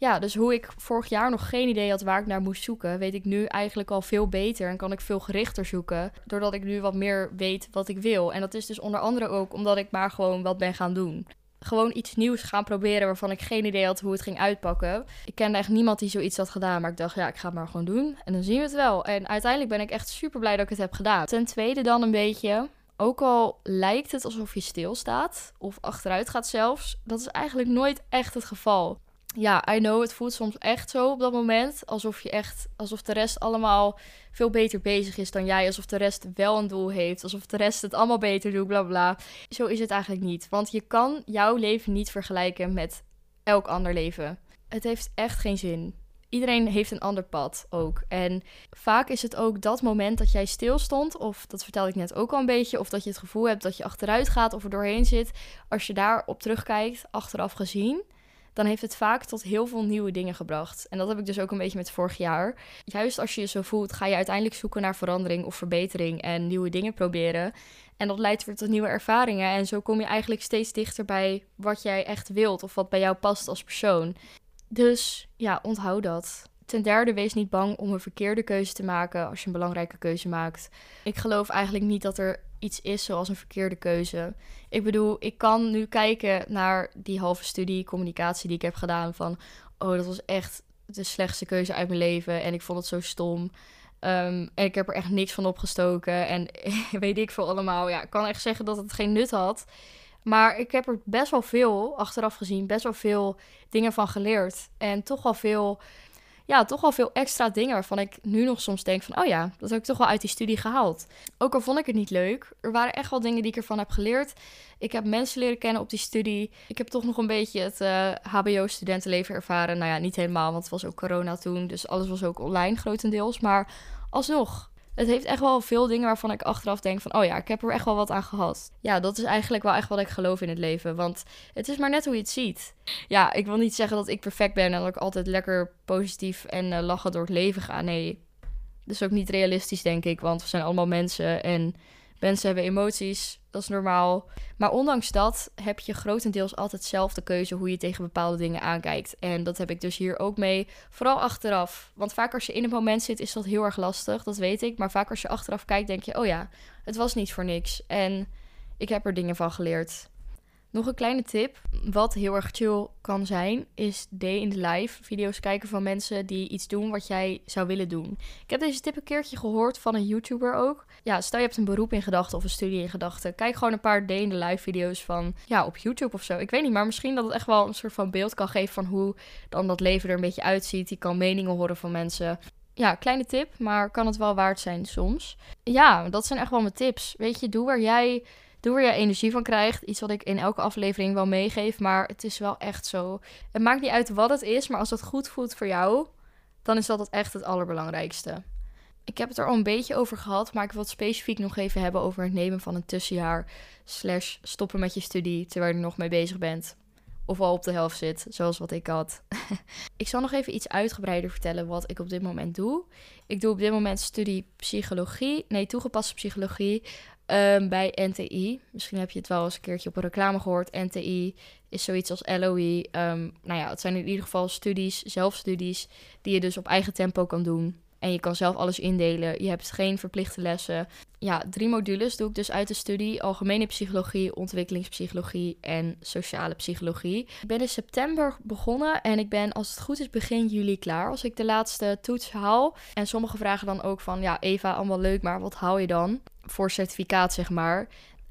Ja, 0.01 0.19
dus 0.19 0.35
hoe 0.35 0.55
ik 0.55 0.69
vorig 0.77 1.09
jaar 1.09 1.31
nog 1.31 1.49
geen 1.49 1.69
idee 1.69 1.91
had 1.91 2.03
waar 2.03 2.21
ik 2.21 2.27
naar 2.27 2.41
moest 2.41 2.63
zoeken, 2.63 2.99
weet 2.99 3.15
ik 3.15 3.25
nu 3.25 3.45
eigenlijk 3.45 3.91
al 3.91 4.03
veel 4.03 4.29
beter 4.29 4.69
en 4.69 4.77
kan 4.77 4.93
ik 4.93 5.01
veel 5.01 5.21
gerichter 5.21 5.65
zoeken, 5.65 6.13
doordat 6.25 6.55
ik 6.55 6.65
nu 6.65 6.81
wat 6.81 6.95
meer 6.95 7.31
weet 7.37 7.69
wat 7.71 7.89
ik 7.89 7.99
wil. 7.99 8.33
En 8.33 8.41
dat 8.41 8.55
is 8.55 8.67
dus 8.67 8.81
onder 8.81 9.01
andere 9.01 9.29
ook 9.29 9.55
omdat 9.55 9.77
ik 9.77 9.91
maar 9.91 10.11
gewoon 10.11 10.43
wat 10.43 10.59
ben 10.59 10.75
gaan 10.75 10.95
doen. 10.95 11.27
Gewoon 11.59 11.91
iets 11.95 12.15
nieuws 12.15 12.43
gaan 12.43 12.65
proberen 12.65 13.07
waarvan 13.07 13.31
ik 13.31 13.41
geen 13.41 13.65
idee 13.65 13.87
had 13.87 14.01
hoe 14.01 14.13
het 14.13 14.23
ging 14.23 14.39
uitpakken. 14.39 15.05
Ik 15.25 15.35
kende 15.35 15.59
echt 15.59 15.69
niemand 15.69 15.99
die 15.99 16.09
zoiets 16.09 16.37
had 16.37 16.51
gedaan, 16.51 16.81
maar 16.81 16.91
ik 16.91 16.97
dacht, 16.97 17.15
ja, 17.15 17.29
ik 17.29 17.37
ga 17.37 17.47
het 17.47 17.57
maar 17.57 17.69
gewoon 17.69 17.87
doen. 17.87 18.19
En 18.25 18.33
dan 18.33 18.43
zien 18.43 18.57
we 18.57 18.63
het 18.63 18.75
wel. 18.75 19.05
En 19.05 19.29
uiteindelijk 19.29 19.71
ben 19.71 19.81
ik 19.81 19.91
echt 19.91 20.09
super 20.09 20.41
blij 20.41 20.57
dat 20.57 20.65
ik 20.65 20.71
het 20.71 20.79
heb 20.79 20.93
gedaan. 20.93 21.27
Ten 21.27 21.45
tweede 21.45 21.83
dan 21.83 22.03
een 22.03 22.11
beetje, 22.11 22.69
ook 22.97 23.21
al 23.21 23.61
lijkt 23.63 24.13
het 24.13 24.25
alsof 24.25 24.55
je 24.55 24.61
stilstaat 24.61 25.53
of 25.59 25.79
achteruit 25.81 26.29
gaat 26.29 26.47
zelfs, 26.47 27.01
dat 27.05 27.21
is 27.21 27.27
eigenlijk 27.27 27.69
nooit 27.69 28.03
echt 28.09 28.35
het 28.35 28.45
geval 28.45 28.99
ja, 29.37 29.75
I 29.75 29.79
know, 29.79 30.01
het 30.01 30.13
voelt 30.13 30.33
soms 30.33 30.59
echt 30.59 30.91
zo 30.91 31.11
op 31.11 31.19
dat 31.19 31.33
moment. 31.33 31.87
Alsof 31.87 32.21
je 32.21 32.31
echt, 32.31 32.69
alsof 32.77 33.03
de 33.03 33.13
rest 33.13 33.41
allemaal 33.41 33.99
veel 34.33 34.51
beter 34.51 34.81
bezig 34.81 35.17
is 35.17 35.31
dan 35.31 35.45
jij. 35.45 35.67
Alsof 35.67 35.87
de 35.87 35.97
rest 35.97 36.27
wel 36.35 36.59
een 36.59 36.67
doel 36.67 36.91
heeft. 36.91 37.23
Alsof 37.23 37.47
de 37.47 37.57
rest 37.57 37.83
het 37.83 37.95
allemaal 37.95 38.19
beter 38.19 38.53
doet, 38.53 38.67
bla 38.67 38.83
bla. 38.83 39.19
Zo 39.49 39.67
is 39.67 39.79
het 39.79 39.91
eigenlijk 39.91 40.23
niet. 40.23 40.49
Want 40.49 40.71
je 40.71 40.81
kan 40.81 41.23
jouw 41.25 41.57
leven 41.57 41.93
niet 41.93 42.11
vergelijken 42.11 42.73
met 42.73 43.03
elk 43.43 43.67
ander 43.67 43.95
leven. 43.95 44.39
Het 44.69 44.85
heeft 44.85 45.11
echt 45.15 45.39
geen 45.39 45.59
zin. 45.59 45.95
Iedereen 46.29 46.69
heeft 46.69 46.91
een 46.91 47.01
ander 47.01 47.25
pad 47.25 47.67
ook. 47.71 48.03
En 48.09 48.43
vaak 48.71 49.09
is 49.09 49.23
het 49.23 49.37
ook 49.37 49.61
dat 49.61 49.83
moment 49.83 50.19
dat 50.19 50.33
jij 50.33 50.45
stilstond, 50.45 51.17
of 51.17 51.47
dat 51.47 51.63
vertelde 51.63 51.89
ik 51.89 51.95
net 51.95 52.15
ook 52.15 52.33
al 52.33 52.39
een 52.39 52.47
beetje, 52.47 52.79
of 52.81 52.89
dat 52.89 53.05
je 53.05 53.11
het 53.11 53.19
gevoel 53.19 53.49
hebt 53.49 53.63
dat 53.63 53.77
je 53.77 53.85
achteruit 53.85 54.29
gaat 54.29 54.53
of 54.53 54.65
er 54.65 54.71
doorheen 54.71 55.05
zit. 55.05 55.31
Als 55.69 55.87
je 55.87 55.93
daarop 55.93 56.43
terugkijkt, 56.43 57.05
achteraf 57.11 57.53
gezien 57.53 58.03
dan 58.61 58.69
heeft 58.69 58.83
het 58.83 58.97
vaak 58.97 59.25
tot 59.25 59.43
heel 59.43 59.67
veel 59.67 59.85
nieuwe 59.85 60.11
dingen 60.11 60.35
gebracht. 60.35 60.87
En 60.89 60.99
dat 60.99 61.09
heb 61.09 61.19
ik 61.19 61.27
dus 61.27 61.39
ook 61.39 61.51
een 61.51 61.59
beetje 61.59 61.79
met 61.79 61.91
vorig 61.91 62.17
jaar. 62.17 62.55
Juist 62.85 63.19
als 63.19 63.35
je 63.35 63.41
je 63.41 63.47
zo 63.47 63.63
voelt, 63.63 63.93
ga 63.93 64.07
je 64.07 64.15
uiteindelijk 64.15 64.55
zoeken 64.55 64.83
naar 64.83 64.97
verandering 64.97 65.45
of 65.45 65.55
verbetering 65.55 66.23
en 66.23 66.47
nieuwe 66.47 66.69
dingen 66.69 66.95
proberen. 66.95 67.53
En 67.97 68.09
dat 68.09 68.19
leidt 68.19 68.45
weer 68.45 68.57
tot 68.57 68.69
nieuwe 68.69 68.89
ervaringen. 68.89 69.51
En 69.51 69.67
zo 69.67 69.81
kom 69.81 70.01
je 70.01 70.07
eigenlijk 70.07 70.43
steeds 70.43 70.73
dichter 70.73 71.05
bij 71.05 71.45
wat 71.55 71.83
jij 71.83 72.07
echt 72.07 72.29
wilt 72.29 72.63
of 72.63 72.75
wat 72.75 72.89
bij 72.89 73.01
jou 73.01 73.15
past 73.15 73.49
als 73.49 73.65
persoon. 73.65 74.17
Dus 74.69 75.29
ja, 75.37 75.59
onthoud 75.63 76.03
dat. 76.03 76.50
Ten 76.71 76.83
derde, 76.83 77.15
wees 77.15 77.35
niet 77.35 77.51
bang 77.51 77.77
om 77.77 77.93
een 77.93 78.01
verkeerde 78.01 78.43
keuze 78.43 78.73
te 78.73 78.83
maken 78.83 79.29
als 79.29 79.41
je 79.41 79.47
een 79.47 79.53
belangrijke 79.53 79.97
keuze 79.97 80.29
maakt. 80.29 80.69
Ik 81.05 81.17
geloof 81.17 81.49
eigenlijk 81.49 81.85
niet 81.85 82.03
dat 82.03 82.19
er 82.19 82.41
iets 82.59 82.81
is 82.81 83.05
zoals 83.05 83.29
een 83.29 83.37
verkeerde 83.37 83.77
keuze. 83.77 84.35
Ik 84.69 84.83
bedoel, 84.83 85.17
ik 85.19 85.39
kan 85.39 85.71
nu 85.71 85.87
kijken 85.87 86.45
naar 86.49 86.91
die 86.95 87.19
halve 87.19 87.45
studie 87.45 87.85
communicatie 87.85 88.47
die 88.47 88.57
ik 88.57 88.63
heb 88.63 88.75
gedaan 88.75 89.15
van, 89.15 89.39
oh, 89.79 89.97
dat 89.97 90.07
was 90.07 90.25
echt 90.25 90.63
de 90.87 91.05
slechtste 91.05 91.47
keuze 91.47 91.75
uit 91.75 91.89
mijn 91.89 92.01
leven 92.01 92.43
en 92.43 92.55
ik 92.55 92.63
vond 92.63 92.79
het 92.79 92.87
zo 92.87 93.01
stom. 93.01 93.51
Ehm, 93.99 94.47
en 94.55 94.65
ik 94.65 94.75
heb 94.75 94.89
er 94.89 94.95
echt 94.95 95.11
niks 95.11 95.33
van 95.33 95.47
opgestoken 95.47 96.27
en 96.27 96.49
weet 97.01 97.19
ik 97.19 97.31
veel 97.31 97.49
allemaal. 97.49 97.89
Ja, 97.89 98.03
ik 98.03 98.11
kan 98.11 98.27
echt 98.27 98.43
zeggen 98.43 98.65
dat 98.65 98.77
het 98.77 98.93
geen 98.93 99.13
nut 99.13 99.31
had. 99.31 99.65
Maar 100.23 100.59
ik 100.59 100.71
heb 100.71 100.89
er 100.89 100.99
best 101.05 101.31
wel 101.31 101.43
veel, 101.43 101.99
achteraf 101.99 102.35
gezien, 102.35 102.67
best 102.67 102.83
wel 102.83 102.93
veel 102.93 103.37
dingen 103.69 103.93
van 103.93 104.09
geleerd. 104.09 104.69
En 104.79 105.03
toch 105.03 105.23
wel 105.23 105.35
veel 105.35 105.81
ja, 106.51 106.65
toch 106.65 106.81
wel 106.81 106.93
veel 106.93 107.13
extra 107.13 107.49
dingen 107.49 107.73
waarvan 107.73 107.99
ik 107.99 108.19
nu 108.23 108.45
nog 108.45 108.61
soms 108.61 108.85
denk 108.85 109.03
van, 109.03 109.19
oh 109.19 109.27
ja, 109.27 109.51
dat 109.59 109.71
heb 109.71 109.79
ik 109.79 109.85
toch 109.85 109.99
wel 109.99 110.07
uit 110.07 110.21
die 110.21 110.31
studie 110.31 110.57
gehaald. 110.57 111.07
Ook 111.39 111.55
al 111.55 111.61
vond 111.61 111.79
ik 111.79 111.87
het 111.87 111.95
niet 111.95 112.11
leuk, 112.11 112.53
er 112.61 112.73
waren 112.73 112.93
echt 112.93 113.11
wel 113.11 113.21
dingen 113.21 113.43
die 113.43 113.51
ik 113.51 113.57
ervan 113.57 113.79
heb 113.79 113.91
geleerd. 113.91 114.33
Ik 114.79 114.93
heb 114.93 115.05
mensen 115.05 115.41
leren 115.41 115.59
kennen 115.59 115.83
op 115.83 115.91
die 115.91 115.99
studie. 115.99 116.51
Ik 116.67 116.79
heb 116.79 116.89
toch 116.89 117.05
nog 117.05 117.17
een 117.17 117.27
beetje 117.27 117.61
het 117.61 117.79
HBO-studentenleven 118.23 119.35
ervaren. 119.35 119.79
Nou 119.79 119.91
ja, 119.91 119.99
niet 119.99 120.17
helemaal, 120.17 120.53
want 120.53 120.63
het 120.63 120.73
was 120.73 120.85
ook 120.85 120.95
corona 120.95 121.37
toen, 121.37 121.67
dus 121.67 121.89
alles 121.89 122.09
was 122.09 122.25
ook 122.25 122.39
online 122.39 122.77
grotendeels. 122.77 123.41
Maar 123.41 123.73
alsnog, 124.11 124.71
het 125.01 125.09
heeft 125.09 125.25
echt 125.25 125.41
wel 125.41 125.61
veel 125.61 125.87
dingen 125.87 126.07
waarvan 126.07 126.31
ik 126.31 126.43
achteraf 126.43 126.81
denk 126.81 127.01
van... 127.01 127.15
oh 127.15 127.25
ja, 127.25 127.37
ik 127.37 127.49
heb 127.49 127.63
er 127.63 127.71
echt 127.71 127.85
wel 127.85 127.95
wat 127.95 128.11
aan 128.11 128.23
gehad. 128.23 128.73
Ja, 128.81 129.01
dat 129.01 129.19
is 129.19 129.25
eigenlijk 129.25 129.63
wel 129.63 129.73
echt 129.73 129.89
wat 129.89 129.99
ik 129.99 130.09
geloof 130.09 130.41
in 130.41 130.49
het 130.49 130.59
leven. 130.59 130.97
Want 130.97 131.25
het 131.55 131.69
is 131.69 131.77
maar 131.77 131.91
net 131.91 132.05
hoe 132.05 132.15
je 132.15 132.21
het 132.21 132.29
ziet. 132.29 132.75
Ja, 133.09 133.33
ik 133.33 133.47
wil 133.47 133.57
niet 133.57 133.75
zeggen 133.75 133.97
dat 133.97 134.09
ik 134.09 134.21
perfect 134.21 134.55
ben... 134.55 134.73
en 134.73 134.81
dat 134.81 134.89
ik 134.89 134.97
altijd 134.97 135.27
lekker 135.27 135.73
positief 135.85 136.45
en 136.45 136.73
uh, 136.73 136.81
lachen 136.81 137.13
door 137.13 137.21
het 137.21 137.31
leven 137.31 137.63
ga. 137.63 137.81
Nee, 137.81 138.19
dat 138.85 138.95
is 138.95 139.03
ook 139.03 139.11
niet 139.11 139.31
realistisch, 139.31 139.83
denk 139.83 140.05
ik. 140.05 140.21
Want 140.21 140.43
we 140.43 140.49
zijn 140.49 140.63
allemaal 140.63 140.87
mensen 140.87 141.43
en 141.43 141.75
mensen 142.21 142.47
hebben 142.47 142.65
emoties 142.65 143.41
dat 143.51 143.63
is 143.63 143.69
normaal. 143.69 144.29
Maar 144.57 144.71
ondanks 144.71 145.11
dat 145.11 145.51
heb 145.63 145.79
je 145.79 145.95
grotendeels 145.95 146.57
altijd 146.57 146.85
zelf 146.85 147.15
de 147.15 147.23
keuze 147.23 147.55
hoe 147.55 147.71
je 147.71 147.77
tegen 147.77 148.05
bepaalde 148.05 148.37
dingen 148.37 148.61
aankijkt. 148.61 149.17
En 149.19 149.45
dat 149.45 149.59
heb 149.59 149.71
ik 149.71 149.81
dus 149.81 149.97
hier 149.97 150.19
ook 150.19 150.37
mee. 150.37 150.69
Vooral 150.91 151.21
achteraf. 151.21 151.93
Want 151.95 152.13
vaak 152.13 152.35
als 152.35 152.47
je 152.47 152.53
in 152.53 152.63
het 152.63 152.73
moment 152.73 153.03
zit, 153.03 153.21
is 153.21 153.33
dat 153.33 153.45
heel 153.45 153.65
erg 153.65 153.77
lastig. 153.77 154.23
Dat 154.23 154.37
weet 154.37 154.63
ik. 154.63 154.79
Maar 154.79 154.91
vaak 154.91 155.11
als 155.11 155.23
je 155.23 155.29
achteraf 155.29 155.65
kijkt, 155.65 155.87
denk 155.87 156.03
je: 156.03 156.19
oh 156.19 156.27
ja, 156.27 156.49
het 156.85 156.97
was 156.97 157.15
niet 157.15 157.33
voor 157.33 157.45
niks. 157.45 157.87
En 157.87 158.29
ik 158.77 158.89
heb 158.89 159.07
er 159.07 159.15
dingen 159.15 159.37
van 159.37 159.53
geleerd. 159.53 160.09
Nog 160.73 160.87
een 160.87 160.95
kleine 160.95 161.23
tip, 161.23 161.61
wat 161.85 162.15
heel 162.15 162.35
erg 162.35 162.49
chill 162.53 162.87
kan 163.01 163.27
zijn, 163.27 163.67
is 163.75 164.07
day 164.11 164.37
in 164.37 164.51
the 164.51 164.59
life. 164.59 165.03
Video's 165.03 165.41
kijken 165.41 165.69
van 165.69 165.83
mensen 165.83 166.27
die 166.27 166.49
iets 166.49 166.69
doen 166.69 166.91
wat 166.91 167.07
jij 167.07 167.43
zou 167.47 167.67
willen 167.67 167.89
doen. 167.89 168.19
Ik 168.43 168.51
heb 168.51 168.61
deze 168.61 168.81
tip 168.81 168.97
een 168.97 169.03
keertje 169.03 169.37
gehoord 169.37 169.79
van 169.79 169.95
een 169.95 170.07
YouTuber 170.07 170.55
ook. 170.55 170.85
Ja, 171.03 171.21
stel 171.21 171.39
je 171.39 171.45
hebt 171.45 171.59
een 171.59 171.65
beroep 171.65 171.93
in 171.93 172.03
gedachten 172.03 172.39
of 172.39 172.45
een 172.45 172.51
studie 172.51 172.81
in 172.81 172.89
gedachten. 172.89 173.35
Kijk 173.35 173.55
gewoon 173.55 173.73
een 173.73 173.81
paar 173.81 174.07
day 174.07 174.19
in 174.19 174.31
the 174.31 174.37
life 174.37 174.63
video's 174.63 175.05
van, 175.05 175.35
ja, 175.47 175.67
op 175.67 175.77
YouTube 175.77 176.15
of 176.15 176.23
zo. 176.23 176.39
Ik 176.39 176.51
weet 176.51 176.63
niet, 176.63 176.73
maar 176.73 176.87
misschien 176.87 177.15
dat 177.15 177.25
het 177.25 177.33
echt 177.33 177.47
wel 177.47 177.67
een 177.67 177.75
soort 177.75 177.93
van 177.93 178.11
beeld 178.11 178.35
kan 178.35 178.49
geven 178.49 178.75
van 178.75 178.85
hoe 178.85 179.15
dan 179.49 179.67
dat 179.67 179.81
leven 179.81 180.09
er 180.09 180.15
een 180.15 180.21
beetje 180.21 180.43
uitziet. 180.43 180.89
Je 180.89 180.97
kan 180.97 181.17
meningen 181.17 181.57
horen 181.57 181.77
van 181.77 181.91
mensen 181.91 182.39
ja, 182.75 182.95
kleine 182.95 183.25
tip, 183.25 183.59
maar 183.59 183.91
kan 183.91 184.07
het 184.07 184.17
wel 184.17 184.35
waard 184.35 184.61
zijn 184.61 184.85
soms. 184.85 185.37
Ja, 185.63 186.09
dat 186.09 186.27
zijn 186.27 186.39
echt 186.39 186.51
wel 186.51 186.61
mijn 186.61 186.73
tips. 186.73 187.15
Weet 187.19 187.41
je, 187.41 187.49
doe 187.49 187.67
waar 187.67 187.81
jij 187.81 188.23
Doe 188.61 188.81
je 188.81 188.93
energie 188.93 189.31
van 189.31 189.43
krijgt. 189.43 189.83
Iets 189.83 190.01
wat 190.01 190.11
ik 190.11 190.23
in 190.23 190.39
elke 190.39 190.61
aflevering 190.61 191.15
wel 191.15 191.27
meegeef. 191.27 191.79
Maar 191.79 192.07
het 192.07 192.25
is 192.25 192.39
wel 192.39 192.59
echt 192.59 192.87
zo. 192.87 193.21
Het 193.53 193.63
maakt 193.63 193.81
niet 193.81 193.91
uit 193.91 194.09
wat 194.09 194.31
het 194.31 194.43
is. 194.43 194.69
Maar 194.69 194.79
als 194.79 194.91
het 194.91 195.03
goed 195.03 195.29
voelt 195.29 195.55
voor 195.55 195.67
jou. 195.67 196.07
Dan 196.63 196.77
is 196.77 196.87
dat 196.87 197.09
echt 197.09 197.33
het 197.33 197.43
allerbelangrijkste. 197.43 198.43
Ik 199.05 199.19
heb 199.19 199.29
het 199.29 199.39
er 199.39 199.47
al 199.47 199.55
een 199.55 199.63
beetje 199.63 199.97
over 199.97 200.17
gehad. 200.17 200.53
Maar 200.53 200.65
ik 200.65 200.73
wil 200.73 200.81
het 200.81 200.91
specifiek 200.91 201.39
nog 201.39 201.57
even 201.57 201.81
hebben 201.81 202.01
over 202.01 202.23
het 202.23 202.33
nemen 202.33 202.61
van 202.61 202.75
een 202.75 202.87
tussenjaar. 202.87 203.47
Slash 203.85 204.37
stoppen 204.43 204.81
met 204.81 204.95
je 204.95 205.01
studie 205.01 205.47
terwijl 205.47 205.75
je 205.75 205.81
nog 205.81 205.97
mee 205.97 206.09
bezig 206.09 206.39
bent. 206.39 206.77
Of 207.31 207.41
al 207.41 207.53
op 207.53 207.63
de 207.63 207.73
helft 207.73 207.97
zit, 207.97 208.27
zoals 208.29 208.59
wat 208.59 208.71
ik 208.71 208.87
had. 208.87 209.23
ik 209.97 210.09
zal 210.09 210.21
nog 210.21 210.33
even 210.33 210.55
iets 210.55 210.69
uitgebreider 210.69 211.31
vertellen 211.31 211.67
wat 211.67 211.91
ik 211.91 211.99
op 211.99 212.09
dit 212.09 212.23
moment 212.23 212.55
doe. 212.55 212.85
Ik 213.27 213.41
doe 213.41 213.51
op 213.51 213.59
dit 213.59 213.71
moment 213.71 214.01
studie 214.01 214.47
psychologie. 214.57 215.45
Nee, 215.49 215.67
toegepaste 215.67 216.15
psychologie. 216.15 216.83
Ehm, 217.31 217.69
bij 217.69 217.93
NTI. 217.95 218.61
Misschien 218.71 218.99
heb 218.99 219.11
je 219.11 219.19
het 219.19 219.29
wel 219.29 219.45
eens 219.45 219.55
een 219.55 219.61
keertje 219.61 219.89
op 219.89 219.97
een 219.97 220.03
reclame 220.03 220.41
gehoord. 220.41 220.73
NTI 220.73 221.35
is 221.69 221.85
zoiets 221.85 222.11
als 222.11 222.23
LOE. 222.25 222.87
Ehm, 222.91 223.29
nou 223.43 223.61
ja, 223.61 223.69
het 223.69 223.81
zijn 223.81 223.97
in 223.97 224.09
ieder 224.09 224.25
geval 224.25 224.49
studies, 224.49 225.03
zelfstudies, 225.03 225.89
die 226.23 226.35
je 226.35 226.41
dus 226.41 226.57
op 226.57 226.67
eigen 226.67 226.95
tempo 226.95 227.27
kan 227.27 227.43
doen. 227.43 227.81
En 228.01 228.13
je 228.13 228.21
kan 228.21 228.37
zelf 228.37 228.57
alles 228.57 228.79
indelen. 228.79 229.43
Je 229.43 229.49
hebt 229.49 229.71
geen 229.71 229.99
verplichte 229.99 230.41
lessen. 230.41 230.89
Ja, 231.19 231.45
drie 231.51 231.69
modules 231.69 232.17
doe 232.17 232.29
ik 232.29 232.35
dus 232.35 232.51
uit 232.51 232.69
de 232.69 232.75
studie: 232.75 233.23
algemene 233.23 233.67
psychologie, 233.67 234.35
ontwikkelingspsychologie 234.37 235.59
en 235.61 235.97
sociale 236.01 236.55
psychologie. 236.55 237.21
Ik 237.41 237.47
ben 237.47 237.61
in 237.61 237.69
september 237.69 238.37
begonnen 238.43 239.01
en 239.01 239.19
ik 239.19 239.29
ben, 239.29 239.53
als 239.53 239.71
het 239.71 239.81
goed 239.81 240.01
is, 240.01 240.11
begin 240.11 240.47
juli 240.47 240.79
klaar. 240.79 241.11
Als 241.11 241.25
ik 241.25 241.37
de 241.37 241.45
laatste 241.45 241.99
toets 242.03 242.31
haal. 242.31 242.77
En 242.95 243.07
sommigen 243.07 243.39
vragen 243.39 243.67
dan 243.67 243.83
ook 243.83 244.01
van: 244.01 244.21
ja, 244.21 244.41
Eva, 244.41 244.73
allemaal 244.73 245.01
leuk, 245.01 245.23
maar 245.23 245.41
wat 245.41 245.55
haal 245.55 245.79
je 245.79 245.87
dan 245.87 246.21
voor 246.43 246.71
certificaat, 246.71 247.33
zeg 247.33 247.51
maar? 247.51 247.89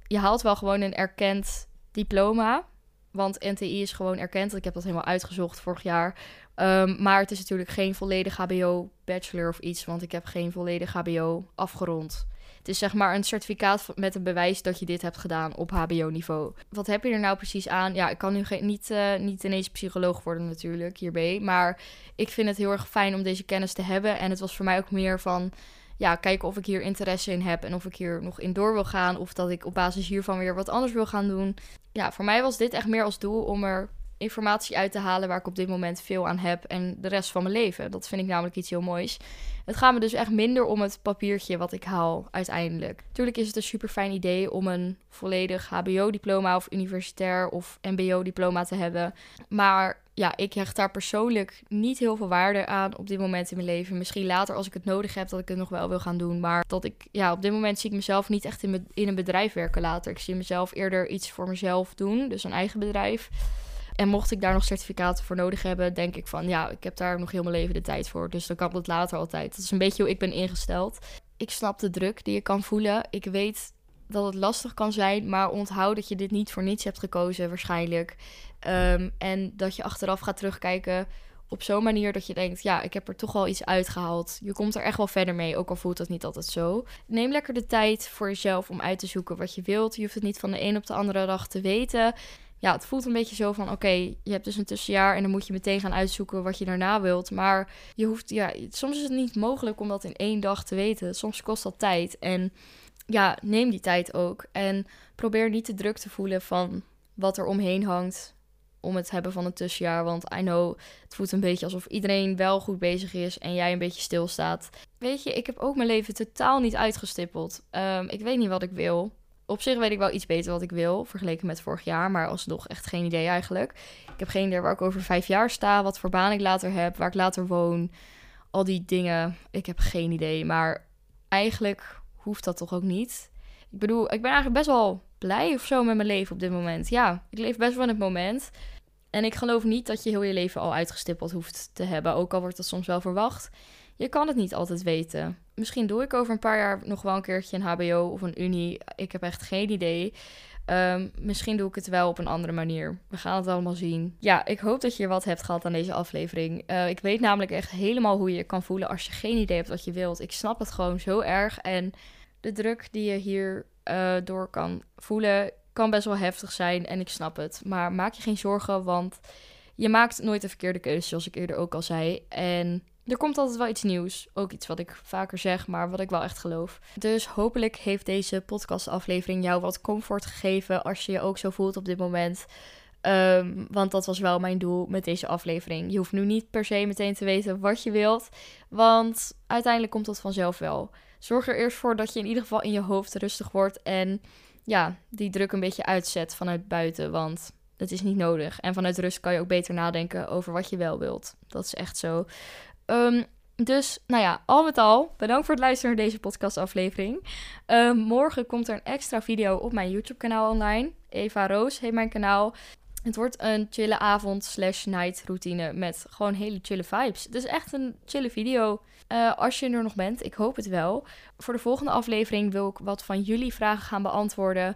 Je 0.08 0.18
haalt 0.18 0.42
wel 0.42 0.56
gewoon 0.56 0.82
een 0.82 0.96
erkend 0.96 1.68
diploma. 1.92 2.66
Want 3.12 3.40
NTI 3.40 3.82
is 3.82 3.92
gewoon 3.92 4.18
erkend. 4.18 4.56
Ik 4.56 4.64
heb 4.64 4.74
dat 4.74 4.84
helemaal 4.84 5.06
uitgezocht 5.06 5.60
vorig 5.60 5.84
jaar. 5.84 6.20
Ehm, 6.60 6.96
maar 7.00 7.20
het 7.20 7.32
is 7.32 7.40
natuurlijk 7.40 7.70
geen 7.70 7.96
volledig 7.96 8.38
HBO-bachelor 8.38 9.50
of 9.50 9.60
iets, 9.60 9.86
want 9.86 10.02
ik 10.02 10.12
heb 10.12 10.26
geen 10.26 10.52
volledig 10.52 10.94
HBO 10.94 11.48
afgerond. 11.56 12.28
Het 12.58 12.68
is 12.68 12.78
zeg 12.78 12.94
maar 12.94 13.16
een 13.16 13.24
certificaat 13.24 13.88
met 13.96 14.16
een 14.16 14.24
bewijs 14.24 14.62
dat 14.62 14.80
je 14.80 14.86
dit 14.86 15.02
hebt 15.02 15.18
gedaan 15.18 15.56
op 15.56 15.72
HBO-niveau. 15.72 16.54
Wat 16.70 16.88
heb 16.88 17.04
je 17.04 17.12
er 17.12 17.20
nou 17.20 17.38
precies 17.38 17.68
aan? 17.68 17.94
Ja, 17.94 18.10
ik 18.10 18.18
kan 18.18 18.34
nu 18.34 18.44
niet, 18.60 18.90
uh, 18.90 19.16
niet 19.16 19.44
ineens 19.44 19.70
psycholoog 19.70 20.24
worden 20.24 20.48
natuurlijk 20.48 20.98
hierbij. 20.98 21.40
Maar 21.40 21.82
ik 22.16 22.30
vind 22.30 22.48
het 22.48 22.58
heel 22.58 22.72
erg 22.72 22.90
fijn 22.90 23.16
om 23.16 23.24
deze 23.24 23.44
kennis 23.44 23.74
te 23.74 23.82
hebben. 23.82 24.20
En 24.20 24.30
het 24.30 24.40
was 24.40 24.56
voor 24.56 24.66
mij 24.66 24.78
ook 24.78 24.92
meer 24.92 25.20
van 25.20 25.52
ja, 25.98 26.16
kijken 26.16 26.48
of 26.48 26.58
ik 26.58 26.66
hier 26.66 26.82
interesse 26.82 27.32
in 27.32 27.42
heb 27.42 27.64
en 27.64 27.74
of 27.74 27.86
ik 27.86 27.96
hier 27.96 28.22
nog 28.22 28.40
in 28.40 28.54
door 28.54 28.74
wil 28.74 28.86
gaan. 28.86 29.18
Of 29.18 29.34
dat 29.34 29.50
ik 29.50 29.66
op 29.66 29.74
basis 29.74 30.08
hiervan 30.08 30.38
weer 30.38 30.56
wat 30.56 30.70
anders 30.70 30.94
wil 30.94 31.06
gaan 31.06 31.28
doen. 31.28 31.56
Ja, 31.92 32.12
voor 32.12 32.26
mij 32.26 32.42
was 32.42 32.58
dit 32.58 32.74
echt 32.74 32.88
meer 32.88 33.04
als 33.04 33.20
doel 33.20 33.44
om 33.44 33.64
er 33.64 33.90
informatie 34.20 34.78
uit 34.78 34.92
te 34.92 35.00
halen 35.00 35.28
waar 35.28 35.38
ik 35.38 35.48
op 35.48 35.56
dit 35.56 35.68
moment 35.68 36.02
veel 36.02 36.28
aan 36.28 36.38
heb 36.38 36.64
en 36.64 36.96
de 37.02 37.08
rest 37.08 37.32
van 37.32 37.44
mijn 37.44 37.56
leven. 37.56 37.92
Dat 37.92 38.08
vind 38.08 38.22
ik 38.22 38.28
namelijk 38.28 38.56
iets 38.56 38.70
heel 38.70 38.82
moois. 38.82 39.18
Het 39.66 39.78
gaat 39.78 39.94
me 39.94 40.00
dus 40.00 40.14
echt 40.14 40.32
minder 40.32 40.64
om 40.66 40.82
het 40.82 41.00
papiertje 41.02 41.58
wat 41.58 41.72
ik 41.72 41.84
haal 41.84 42.28
uiteindelijk. 42.32 43.04
Tuurlijk 43.12 43.38
is 43.38 43.48
het 43.48 43.56
een 43.56 43.64
super 43.64 43.90
fijn 43.90 44.12
idee 44.12 44.52
om 44.52 44.68
een 44.68 44.98
volledig 45.10 45.70
HBO-diploma 45.70 46.56
of 46.56 46.68
universitair 46.70 47.50
of 47.50 47.80
MBO-diploma 47.82 48.64
te 48.64 48.76
hebben. 48.76 49.14
Maar 49.48 50.02
ja, 50.14 50.36
ik 50.36 50.54
hecht 50.54 50.76
daar 50.76 50.92
persoonlijk 50.92 51.62
niet 51.68 52.00
heel 52.00 52.16
veel 52.16 52.28
waarde 52.28 52.66
aan 52.66 52.98
op 52.98 53.08
dit 53.08 53.20
moment 53.20 53.52
in 53.52 53.58
mijn 53.58 53.70
leven. 53.70 53.98
Misschien 53.98 54.26
later 54.26 54.56
als 54.56 54.68
ik 54.68 54.74
het 54.74 54.86
nodig 54.86 55.14
heb 55.14 55.30
dat 55.30 55.40
ik 55.40 55.48
het 55.48 55.58
nog 55.58 55.70
wel 55.70 55.90
wil 55.90 56.00
gaan 56.00 56.18
doen. 56.18 56.40
Maar 56.40 56.64
dat 56.68 56.84
ik, 56.84 57.08
ja, 57.12 57.32
op 57.32 57.42
dit 57.42 57.52
moment 57.52 57.80
zie 57.80 57.90
ik 57.90 57.96
mezelf 57.96 58.30
niet 58.30 58.46
echt 58.46 58.64
in, 58.64 58.88
in 58.94 59.08
een 59.08 59.16
bedrijf 59.16 59.54
werken 59.54 59.82
later. 59.82 60.12
Ik 60.12 60.20
zie 60.20 60.36
mezelf 60.36 60.76
eerder 60.76 61.10
iets 61.10 61.32
voor 61.32 61.48
mezelf 61.48 61.96
doen, 61.96 62.30
dus 62.30 62.44
een 62.44 62.52
eigen 62.52 62.80
bedrijf. 62.80 63.30
En 64.00 64.08
mocht 64.08 64.32
ik 64.32 64.42
daar 64.42 64.54
nog 64.54 64.64
certificaten 64.64 65.24
voor 65.24 65.36
nodig 65.36 65.62
hebben, 65.62 65.94
denk 65.94 66.16
ik 66.16 66.28
van 66.28 66.48
ja, 66.48 66.70
ik 66.70 66.84
heb 66.84 66.96
daar 66.96 67.20
nog 67.20 67.32
heel 67.32 67.44
mijn 67.44 67.56
leven 67.56 67.74
de 67.74 67.82
tijd 67.82 68.10
voor. 68.10 68.30
Dus 68.30 68.48
dan 68.48 68.56
kan 68.56 68.76
het 68.76 68.88
later 68.88 69.18
altijd. 69.18 69.50
Dat 69.50 69.66
is 69.66 69.72
een 69.72 69.78
beetje 69.78 70.04
hoe 70.04 70.12
ik 70.12 70.20
ben 70.20 70.32
ingesteld. 70.32 70.98
Ik 71.38 71.50
snap 71.50 71.80
de 71.80 71.90
druk 71.90 72.24
die 72.24 72.34
je 72.34 72.42
kan 72.42 72.64
voelen. 72.64 73.08
Ik 73.10 73.26
weet 73.26 73.74
dat 74.08 74.26
het 74.26 74.34
lastig 74.34 74.74
kan 74.74 74.92
zijn, 74.92 75.30
maar 75.30 75.50
onthoud 75.50 75.96
dat 75.96 76.08
je 76.08 76.16
dit 76.16 76.32
niet 76.32 76.52
voor 76.52 76.64
niets 76.64 76.84
hebt 76.84 77.00
gekozen, 77.00 77.50
waarschijnlijk. 77.50 78.16
Ehm, 78.60 79.10
en 79.18 79.54
dat 79.56 79.76
je 79.76 79.84
achteraf 79.84 80.20
gaat 80.20 80.38
terugkijken 80.38 81.08
op 81.48 81.64
zo'n 81.64 81.84
manier 81.84 82.14
dat 82.14 82.28
je 82.28 82.34
denkt: 82.34 82.62
ja, 82.62 82.82
ik 82.82 82.94
heb 82.94 83.08
er 83.08 83.16
toch 83.16 83.32
wel 83.32 83.48
iets 83.48 83.66
uitgehaald. 83.66 84.40
Je 84.44 84.54
komt 84.54 84.76
er 84.76 84.82
echt 84.82 84.98
wel 84.98 85.08
verder 85.08 85.36
mee, 85.36 85.58
ook 85.58 85.70
al 85.70 85.76
voelt 85.76 85.98
dat 85.98 86.10
niet 86.10 86.26
altijd 86.26 86.46
zo. 86.46 86.86
Neem 87.06 87.32
lekker 87.32 87.54
de 87.54 87.66
tijd 87.66 88.08
voor 88.08 88.28
jezelf 88.28 88.70
om 88.70 88.82
uit 88.82 89.00
te 89.00 89.08
zoeken 89.08 89.38
wat 89.38 89.56
je 89.56 89.62
wilt. 89.62 89.96
Je 89.96 90.02
hoeft 90.02 90.14
het 90.14 90.24
niet 90.24 90.40
van 90.40 90.52
de 90.52 90.62
een 90.62 90.78
op 90.78 90.86
de 90.86 90.94
andere 90.94 91.26
dag 91.26 91.48
te 91.48 91.62
weten 91.62 92.14
ja, 92.60 92.72
het 92.72 92.86
voelt 92.86 93.06
een 93.06 93.14
beetje 93.14 93.36
zo 93.36 93.52
van: 93.52 93.72
oké, 93.72 93.90
je 94.24 94.32
hebt 94.32 94.46
dus 94.46 94.56
een 94.56 94.66
tussenjaar 94.66 95.16
en 95.16 95.22
dan 95.22 95.32
moet 95.32 95.48
je 95.48 95.54
meteen 95.54 95.80
gaan 95.80 95.94
uitzoeken 95.94 96.44
wat 96.44 96.58
je 96.58 96.66
daarna 96.66 97.02
wilt. 97.02 97.32
Maar 97.32 97.72
je 97.96 98.06
hoeft, 98.06 98.30
ja, 98.30 98.54
soms 98.70 98.98
is 98.98 99.04
het 99.04 99.12
niet 99.12 99.36
mogelijk 99.36 99.80
om 99.80 99.88
dat 99.88 100.04
in 100.04 100.14
één 100.14 100.40
dag 100.40 100.64
te 100.64 100.76
weten. 100.76 101.16
Soms 101.16 101.42
kost 101.42 101.64
dat 101.64 101.80
tijd. 101.80 102.20
En 102.20 102.54
ja, 103.06 103.38
neem 103.42 103.70
die 103.70 103.80
tijd 103.80 104.14
ook. 104.14 104.46
En 104.52 104.86
probeer 105.16 105.50
niet 105.50 105.66
te 105.66 105.74
druk 105.74 105.98
te 105.98 106.10
voelen 106.10 106.42
van 106.42 106.84
wat 107.14 107.38
er 107.38 107.46
omheen 107.46 107.84
hangt 107.84 108.38
om 108.80 108.96
het 108.96 109.12
hebben 109.12 109.32
van 109.32 109.46
een 109.46 109.54
tussenjaar. 109.54 110.04
Want 110.04 110.34
I 110.34 110.42
know, 110.42 110.78
het 111.04 111.16
voelt 111.16 111.32
een 111.32 111.40
beetje 111.40 111.66
alsof 111.66 111.86
iedereen 111.86 112.36
wel 112.36 112.60
goed 112.60 112.80
bezig 112.80 113.14
is 113.14 113.38
en 113.38 113.54
jij 113.54 113.72
een 113.72 113.80
beetje 113.80 114.02
stilstaat. 114.02 114.70
Weet 114.98 115.24
je, 115.24 115.34
ik 115.34 115.46
heb 115.46 115.58
ook 115.58 115.76
mijn 115.76 115.88
leven 115.88 116.14
totaal 116.14 116.60
niet 116.60 116.76
uitgestippeld. 116.76 117.64
Um, 117.72 118.10
ik 118.10 118.22
weet 118.22 118.38
niet 118.38 118.48
wat 118.48 118.64
ik 118.64 118.72
wil 118.72 119.12
op 119.50 119.62
zich 119.62 119.78
weet 119.78 119.92
ik 119.92 119.98
wel 119.98 120.14
iets 120.14 120.26
beter 120.26 120.52
wat 120.52 120.62
ik 120.62 120.72
wil, 120.72 121.06
vergeleken 121.06 121.48
met 121.48 121.62
vorig 121.62 121.84
jaar, 121.84 122.12
maar 122.12 122.28
alsnog 122.28 122.68
echt 122.68 122.86
geen 122.86 123.06
idee 123.06 123.28
eigenlijk. 123.28 123.72
Ik 124.14 124.20
heb 124.20 124.28
geen 124.28 124.48
idee 124.48 124.62
waar 124.62 124.74
ik 124.74 124.82
over 124.82 125.02
vijf 125.02 125.28
jaar 125.28 125.50
sta, 125.50 125.84
wat 125.84 126.00
voor 126.00 126.10
baan 126.10 126.32
ik 126.32 126.42
later 126.42 126.72
heb, 126.72 126.98
waar 126.98 127.08
ik 127.08 127.14
later 127.14 127.48
woon, 127.48 127.92
al 128.52 128.64
die 128.64 128.84
dingen. 128.86 129.38
Ik 129.52 129.66
heb 129.66 129.80
geen 129.80 130.12
idee, 130.12 130.46
maar 130.46 130.86
eigenlijk 131.28 132.00
hoeft 132.16 132.44
dat 132.44 132.58
toch 132.58 132.74
ook 132.74 132.84
niet. 132.84 133.30
Ik 133.72 133.80
bedoel, 133.80 134.04
ik 134.04 134.22
ben 134.22 134.32
eigenlijk 134.32 134.54
best 134.54 134.68
wel 134.68 135.04
blij 135.18 135.54
of 135.54 135.66
zo 135.66 135.84
met 135.84 135.96
mijn 135.96 136.08
leven 136.08 136.34
op 136.34 136.40
dit 136.40 136.52
moment. 136.52 136.90
Ja, 136.90 137.24
ik 137.30 137.38
leef 137.38 137.58
best 137.58 137.74
wel 137.74 137.84
in 137.84 137.90
het 137.90 138.00
moment. 138.00 138.52
En 139.10 139.24
ik 139.24 139.36
geloof 139.36 139.64
niet 139.64 139.88
dat 139.88 140.04
je 140.04 140.10
heel 140.10 140.24
je 140.24 140.34
leven 140.34 140.62
al 140.62 140.74
uitgestippeld 140.74 141.32
hoeft 141.32 141.70
te 141.74 141.84
hebben, 141.84 142.14
ook 142.14 142.34
al 142.34 142.42
wordt 142.42 142.58
dat 142.58 142.66
soms 142.66 142.88
wel 142.88 143.02
verwacht. 143.02 143.50
Je 144.00 144.10
kan 144.10 144.28
het 144.28 144.36
niet 144.36 144.56
altijd 144.56 144.84
weten. 144.84 145.38
Misschien 145.56 145.88
doe 145.88 146.04
ik 146.04 146.14
over 146.14 146.34
een 146.34 146.40
paar 146.40 146.58
jaar 146.58 146.80
nog 146.84 147.02
wel 147.02 147.16
een 147.16 147.22
keertje 147.22 147.58
een 147.58 147.64
HBO 147.64 148.10
of 148.14 148.22
een 148.22 148.42
Unie. 148.42 148.80
Ik 148.96 149.12
heb 149.12 149.24
echt 149.24 149.42
geen 149.42 149.70
idee. 149.70 150.14
Ehm, 150.66 151.08
misschien 151.20 151.58
doe 151.58 151.68
ik 151.68 151.76
het 151.76 151.88
wel 151.88 152.10
op 152.10 152.18
een 152.18 152.28
andere 152.28 152.54
manier. 152.54 153.00
We 153.08 153.18
gaan 153.18 153.36
het 153.36 153.48
allemaal 153.48 153.74
zien. 153.74 154.16
Ja, 154.20 154.46
ik 154.46 154.60
hoop 154.60 154.82
dat 154.82 154.98
je 154.98 155.08
wat 155.08 155.24
hebt 155.24 155.44
gehad 155.44 155.66
aan 155.66 155.72
deze 155.72 155.94
aflevering. 155.94 156.64
Uh, 156.72 156.90
ik 156.90 157.00
weet 157.00 157.20
namelijk 157.20 157.52
echt 157.52 157.72
helemaal 157.72 158.18
hoe 158.18 158.34
je 158.34 158.44
kan 158.44 158.64
voelen 158.64 158.90
als 158.90 159.06
je 159.06 159.12
geen 159.12 159.38
idee 159.38 159.58
hebt 159.58 159.70
wat 159.70 159.84
je 159.84 159.92
wilt. 159.92 160.20
Ik 160.20 160.32
snap 160.32 160.60
het 160.60 160.72
gewoon 160.72 161.00
zo 161.00 161.20
erg. 161.20 161.60
En 161.60 161.92
de 162.40 162.52
druk 162.52 162.88
die 162.92 163.12
je 163.12 163.18
hier 163.18 163.66
uh, 163.90 164.16
door 164.24 164.48
kan 164.48 164.84
voelen, 164.98 165.52
kan 165.74 165.90
best 165.90 166.06
wel 166.06 166.18
heftig 166.18 166.52
zijn. 166.52 166.86
En 166.86 167.00
ik 167.00 167.10
snap 167.10 167.36
het. 167.36 167.62
Maar 167.66 167.92
maak 167.92 168.14
je 168.14 168.22
geen 168.22 168.38
zorgen, 168.38 168.84
want 168.84 169.20
je 169.76 169.90
maakt 169.90 170.22
nooit 170.22 170.42
de 170.42 170.50
verkeerde 170.50 170.80
keuze, 170.80 171.08
zoals 171.08 171.28
ik 171.28 171.36
eerder 171.36 171.56
ook 171.56 171.76
al 171.76 171.82
zei. 171.82 172.26
En 172.30 172.84
er 173.10 173.18
komt 173.18 173.38
altijd 173.38 173.58
wel 173.58 173.68
iets 173.68 173.84
nieuws. 173.84 174.28
Ook 174.34 174.52
iets 174.52 174.68
wat 174.68 174.80
ik 174.80 175.00
vaker 175.04 175.38
zeg, 175.38 175.68
maar 175.68 175.90
wat 175.90 176.00
ik 176.00 176.10
wel 176.10 176.24
echt 176.24 176.38
geloof. 176.38 176.80
Dus 176.96 177.28
hopelijk 177.28 177.76
heeft 177.76 178.06
deze 178.06 178.42
podcastaflevering 178.42 179.44
jou 179.44 179.62
wat 179.62 179.82
comfort 179.82 180.26
gegeven 180.26 180.84
als 180.84 181.06
je 181.06 181.12
je 181.12 181.22
ook 181.22 181.38
zo 181.38 181.50
voelt 181.50 181.78
op 181.78 181.86
dit 181.86 181.98
moment. 181.98 182.46
Ehm, 183.02 183.66
want 183.70 183.92
dat 183.92 184.06
was 184.06 184.20
wel 184.20 184.40
mijn 184.40 184.58
doel 184.58 184.86
met 184.86 185.04
deze 185.04 185.28
aflevering. 185.28 185.92
Je 185.92 185.98
hoeft 185.98 186.12
nu 186.12 186.26
niet 186.26 186.50
per 186.50 186.66
se 186.66 186.86
meteen 186.86 187.14
te 187.14 187.26
weten 187.26 187.60
wat 187.60 187.84
je 187.84 187.92
wilt. 187.92 188.30
Want 188.70 189.34
uiteindelijk 189.48 189.92
komt 189.92 190.06
dat 190.06 190.20
vanzelf 190.20 190.58
wel. 190.58 190.90
Zorg 191.20 191.48
er 191.48 191.58
eerst 191.58 191.78
voor 191.78 191.96
dat 191.96 192.14
je 192.14 192.20
in 192.20 192.26
ieder 192.26 192.42
geval 192.42 192.62
in 192.62 192.72
je 192.72 192.82
hoofd 192.82 193.16
rustig 193.16 193.52
wordt. 193.52 193.82
En 193.82 194.22
ja, 194.64 194.96
die 195.10 195.30
druk 195.30 195.52
een 195.52 195.60
beetje 195.60 195.86
uitzet 195.86 196.36
vanuit 196.36 196.68
buiten. 196.68 197.12
Want 197.12 197.52
het 197.80 197.92
is 197.92 198.02
niet 198.02 198.16
nodig. 198.18 198.60
En 198.60 198.74
vanuit 198.74 198.98
rust 198.98 199.20
kan 199.20 199.34
je 199.34 199.40
ook 199.40 199.48
beter 199.48 199.74
nadenken 199.74 200.28
over 200.28 200.54
wat 200.54 200.70
je 200.70 200.78
wel 200.78 201.00
wilt. 201.00 201.36
Dat 201.48 201.66
is 201.66 201.74
echt 201.74 201.98
zo. 201.98 202.26
Ehm, 202.90 203.24
dus, 203.56 204.00
nou 204.08 204.24
ja, 204.24 204.42
al 204.46 204.64
met 204.64 204.78
al, 204.78 205.14
bedankt 205.18 205.46
voor 205.46 205.56
het 205.56 205.64
luisteren 205.64 205.96
naar 205.96 206.06
deze 206.06 206.20
podcastaflevering. 206.20 207.28
Um, 207.68 207.98
morgen 207.98 208.46
komt 208.46 208.68
er 208.68 208.76
een 208.76 208.94
extra 208.94 209.22
video 209.22 209.56
op 209.56 209.74
mijn 209.74 209.92
YouTube-kanaal 209.92 210.52
online. 210.52 210.92
Eva 211.10 211.48
Roos 211.48 211.80
heet 211.80 211.94
mijn 211.94 212.10
kanaal. 212.10 212.56
Het 213.04 213.16
wordt 213.16 213.42
een 213.42 213.68
chille 213.70 214.00
avond 214.00 214.44
slash 214.44 214.86
night 214.86 215.24
routine 215.26 215.74
met 215.74 216.06
gewoon 216.10 216.34
hele 216.34 216.60
chille 216.62 216.84
vibes. 216.84 217.24
Dus 217.24 217.46
echt 217.46 217.74
een 217.74 217.96
chille 218.06 218.30
video. 218.30 218.82
Uh, 219.12 219.38
als 219.38 219.60
je 219.60 219.70
er 219.70 219.84
nog 219.84 219.96
bent, 219.96 220.26
ik 220.26 220.34
hoop 220.34 220.56
het 220.56 220.68
wel. 220.68 221.08
Voor 221.38 221.54
de 221.54 221.60
volgende 221.60 221.92
aflevering 221.92 222.52
wil 222.52 222.70
ik 222.70 222.78
wat 222.78 223.04
van 223.04 223.22
jullie 223.22 223.54
vragen 223.54 223.84
gaan 223.84 224.02
beantwoorden. 224.02 224.76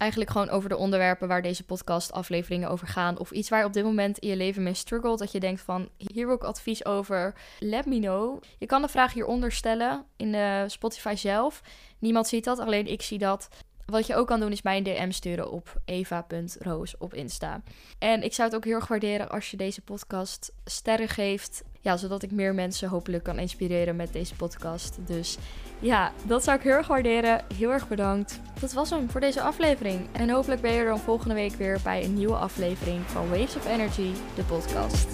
Eigenlijk 0.00 0.30
gewoon 0.30 0.48
over 0.50 0.68
de 0.68 0.76
onderwerpen 0.76 1.28
waar 1.28 1.42
deze 1.42 1.64
podcast 1.64 2.12
afleveringen 2.12 2.70
over 2.70 2.86
gaan. 2.86 3.18
Of 3.18 3.30
iets 3.30 3.48
waar 3.48 3.58
je 3.58 3.66
op 3.66 3.72
dit 3.72 3.84
moment 3.84 4.18
in 4.18 4.28
je 4.28 4.36
leven 4.36 4.62
mee 4.62 4.74
struggelt. 4.74 5.18
Dat 5.18 5.32
je 5.32 5.40
denkt 5.40 5.60
van, 5.60 5.88
hier 5.96 6.26
wil 6.26 6.34
ik 6.34 6.42
advies 6.42 6.84
over. 6.84 7.34
Let 7.58 7.86
me 7.86 7.98
know. 7.98 8.42
Je 8.58 8.66
kan 8.66 8.82
de 8.82 8.88
vraag 8.88 9.12
hieronder 9.12 9.52
stellen 9.52 10.04
in 10.16 10.32
de 10.32 10.64
Spotify 10.66 11.14
zelf. 11.16 11.62
Niemand 11.98 12.28
ziet 12.28 12.44
dat, 12.44 12.58
alleen 12.58 12.86
ik 12.86 13.02
zie 13.02 13.18
dat. 13.18 13.48
Wat 13.86 14.06
je 14.06 14.14
ook 14.14 14.26
kan 14.26 14.40
doen 14.40 14.52
is 14.52 14.62
mij 14.62 14.76
een 14.76 14.82
DM 14.82 15.10
sturen 15.10 15.50
op 15.50 15.80
eva.roos 15.84 16.96
op 16.98 17.14
Insta. 17.14 17.62
En 17.98 18.22
ik 18.22 18.34
zou 18.34 18.48
het 18.48 18.56
ook 18.56 18.64
heel 18.64 18.74
erg 18.74 18.88
waarderen 18.88 19.30
als 19.30 19.50
je 19.50 19.56
deze 19.56 19.80
podcast 19.80 20.52
sterren 20.64 21.08
geeft. 21.08 21.62
Ja, 21.80 21.96
zodat 21.96 22.22
ik 22.22 22.30
meer 22.30 22.54
mensen 22.54 22.88
hopelijk 22.88 23.22
kan 23.24 23.38
inspireren 23.38 23.96
met 23.96 24.12
deze 24.12 24.34
podcast. 24.34 24.98
Dus 25.06 25.38
ja, 25.78 26.12
dat 26.26 26.44
zou 26.44 26.56
ik 26.56 26.62
heel 26.62 26.72
erg 26.72 26.86
waarderen. 26.86 27.44
Heel 27.54 27.72
erg 27.72 27.88
bedankt. 27.88 28.40
Dat 28.60 28.72
was 28.72 28.90
hem 28.90 29.10
voor 29.10 29.20
deze 29.20 29.40
aflevering. 29.40 30.06
En 30.12 30.30
hopelijk 30.30 30.60
ben 30.60 30.72
je 30.72 30.78
er 30.78 30.84
dan 30.86 30.98
volgende 30.98 31.34
week 31.34 31.52
weer 31.52 31.78
bij 31.84 32.04
een 32.04 32.14
nieuwe 32.14 32.36
aflevering 32.36 33.02
van 33.04 33.28
Waves 33.28 33.56
of 33.56 33.66
Energy, 33.66 34.10
de 34.34 34.42
podcast. 34.42 35.06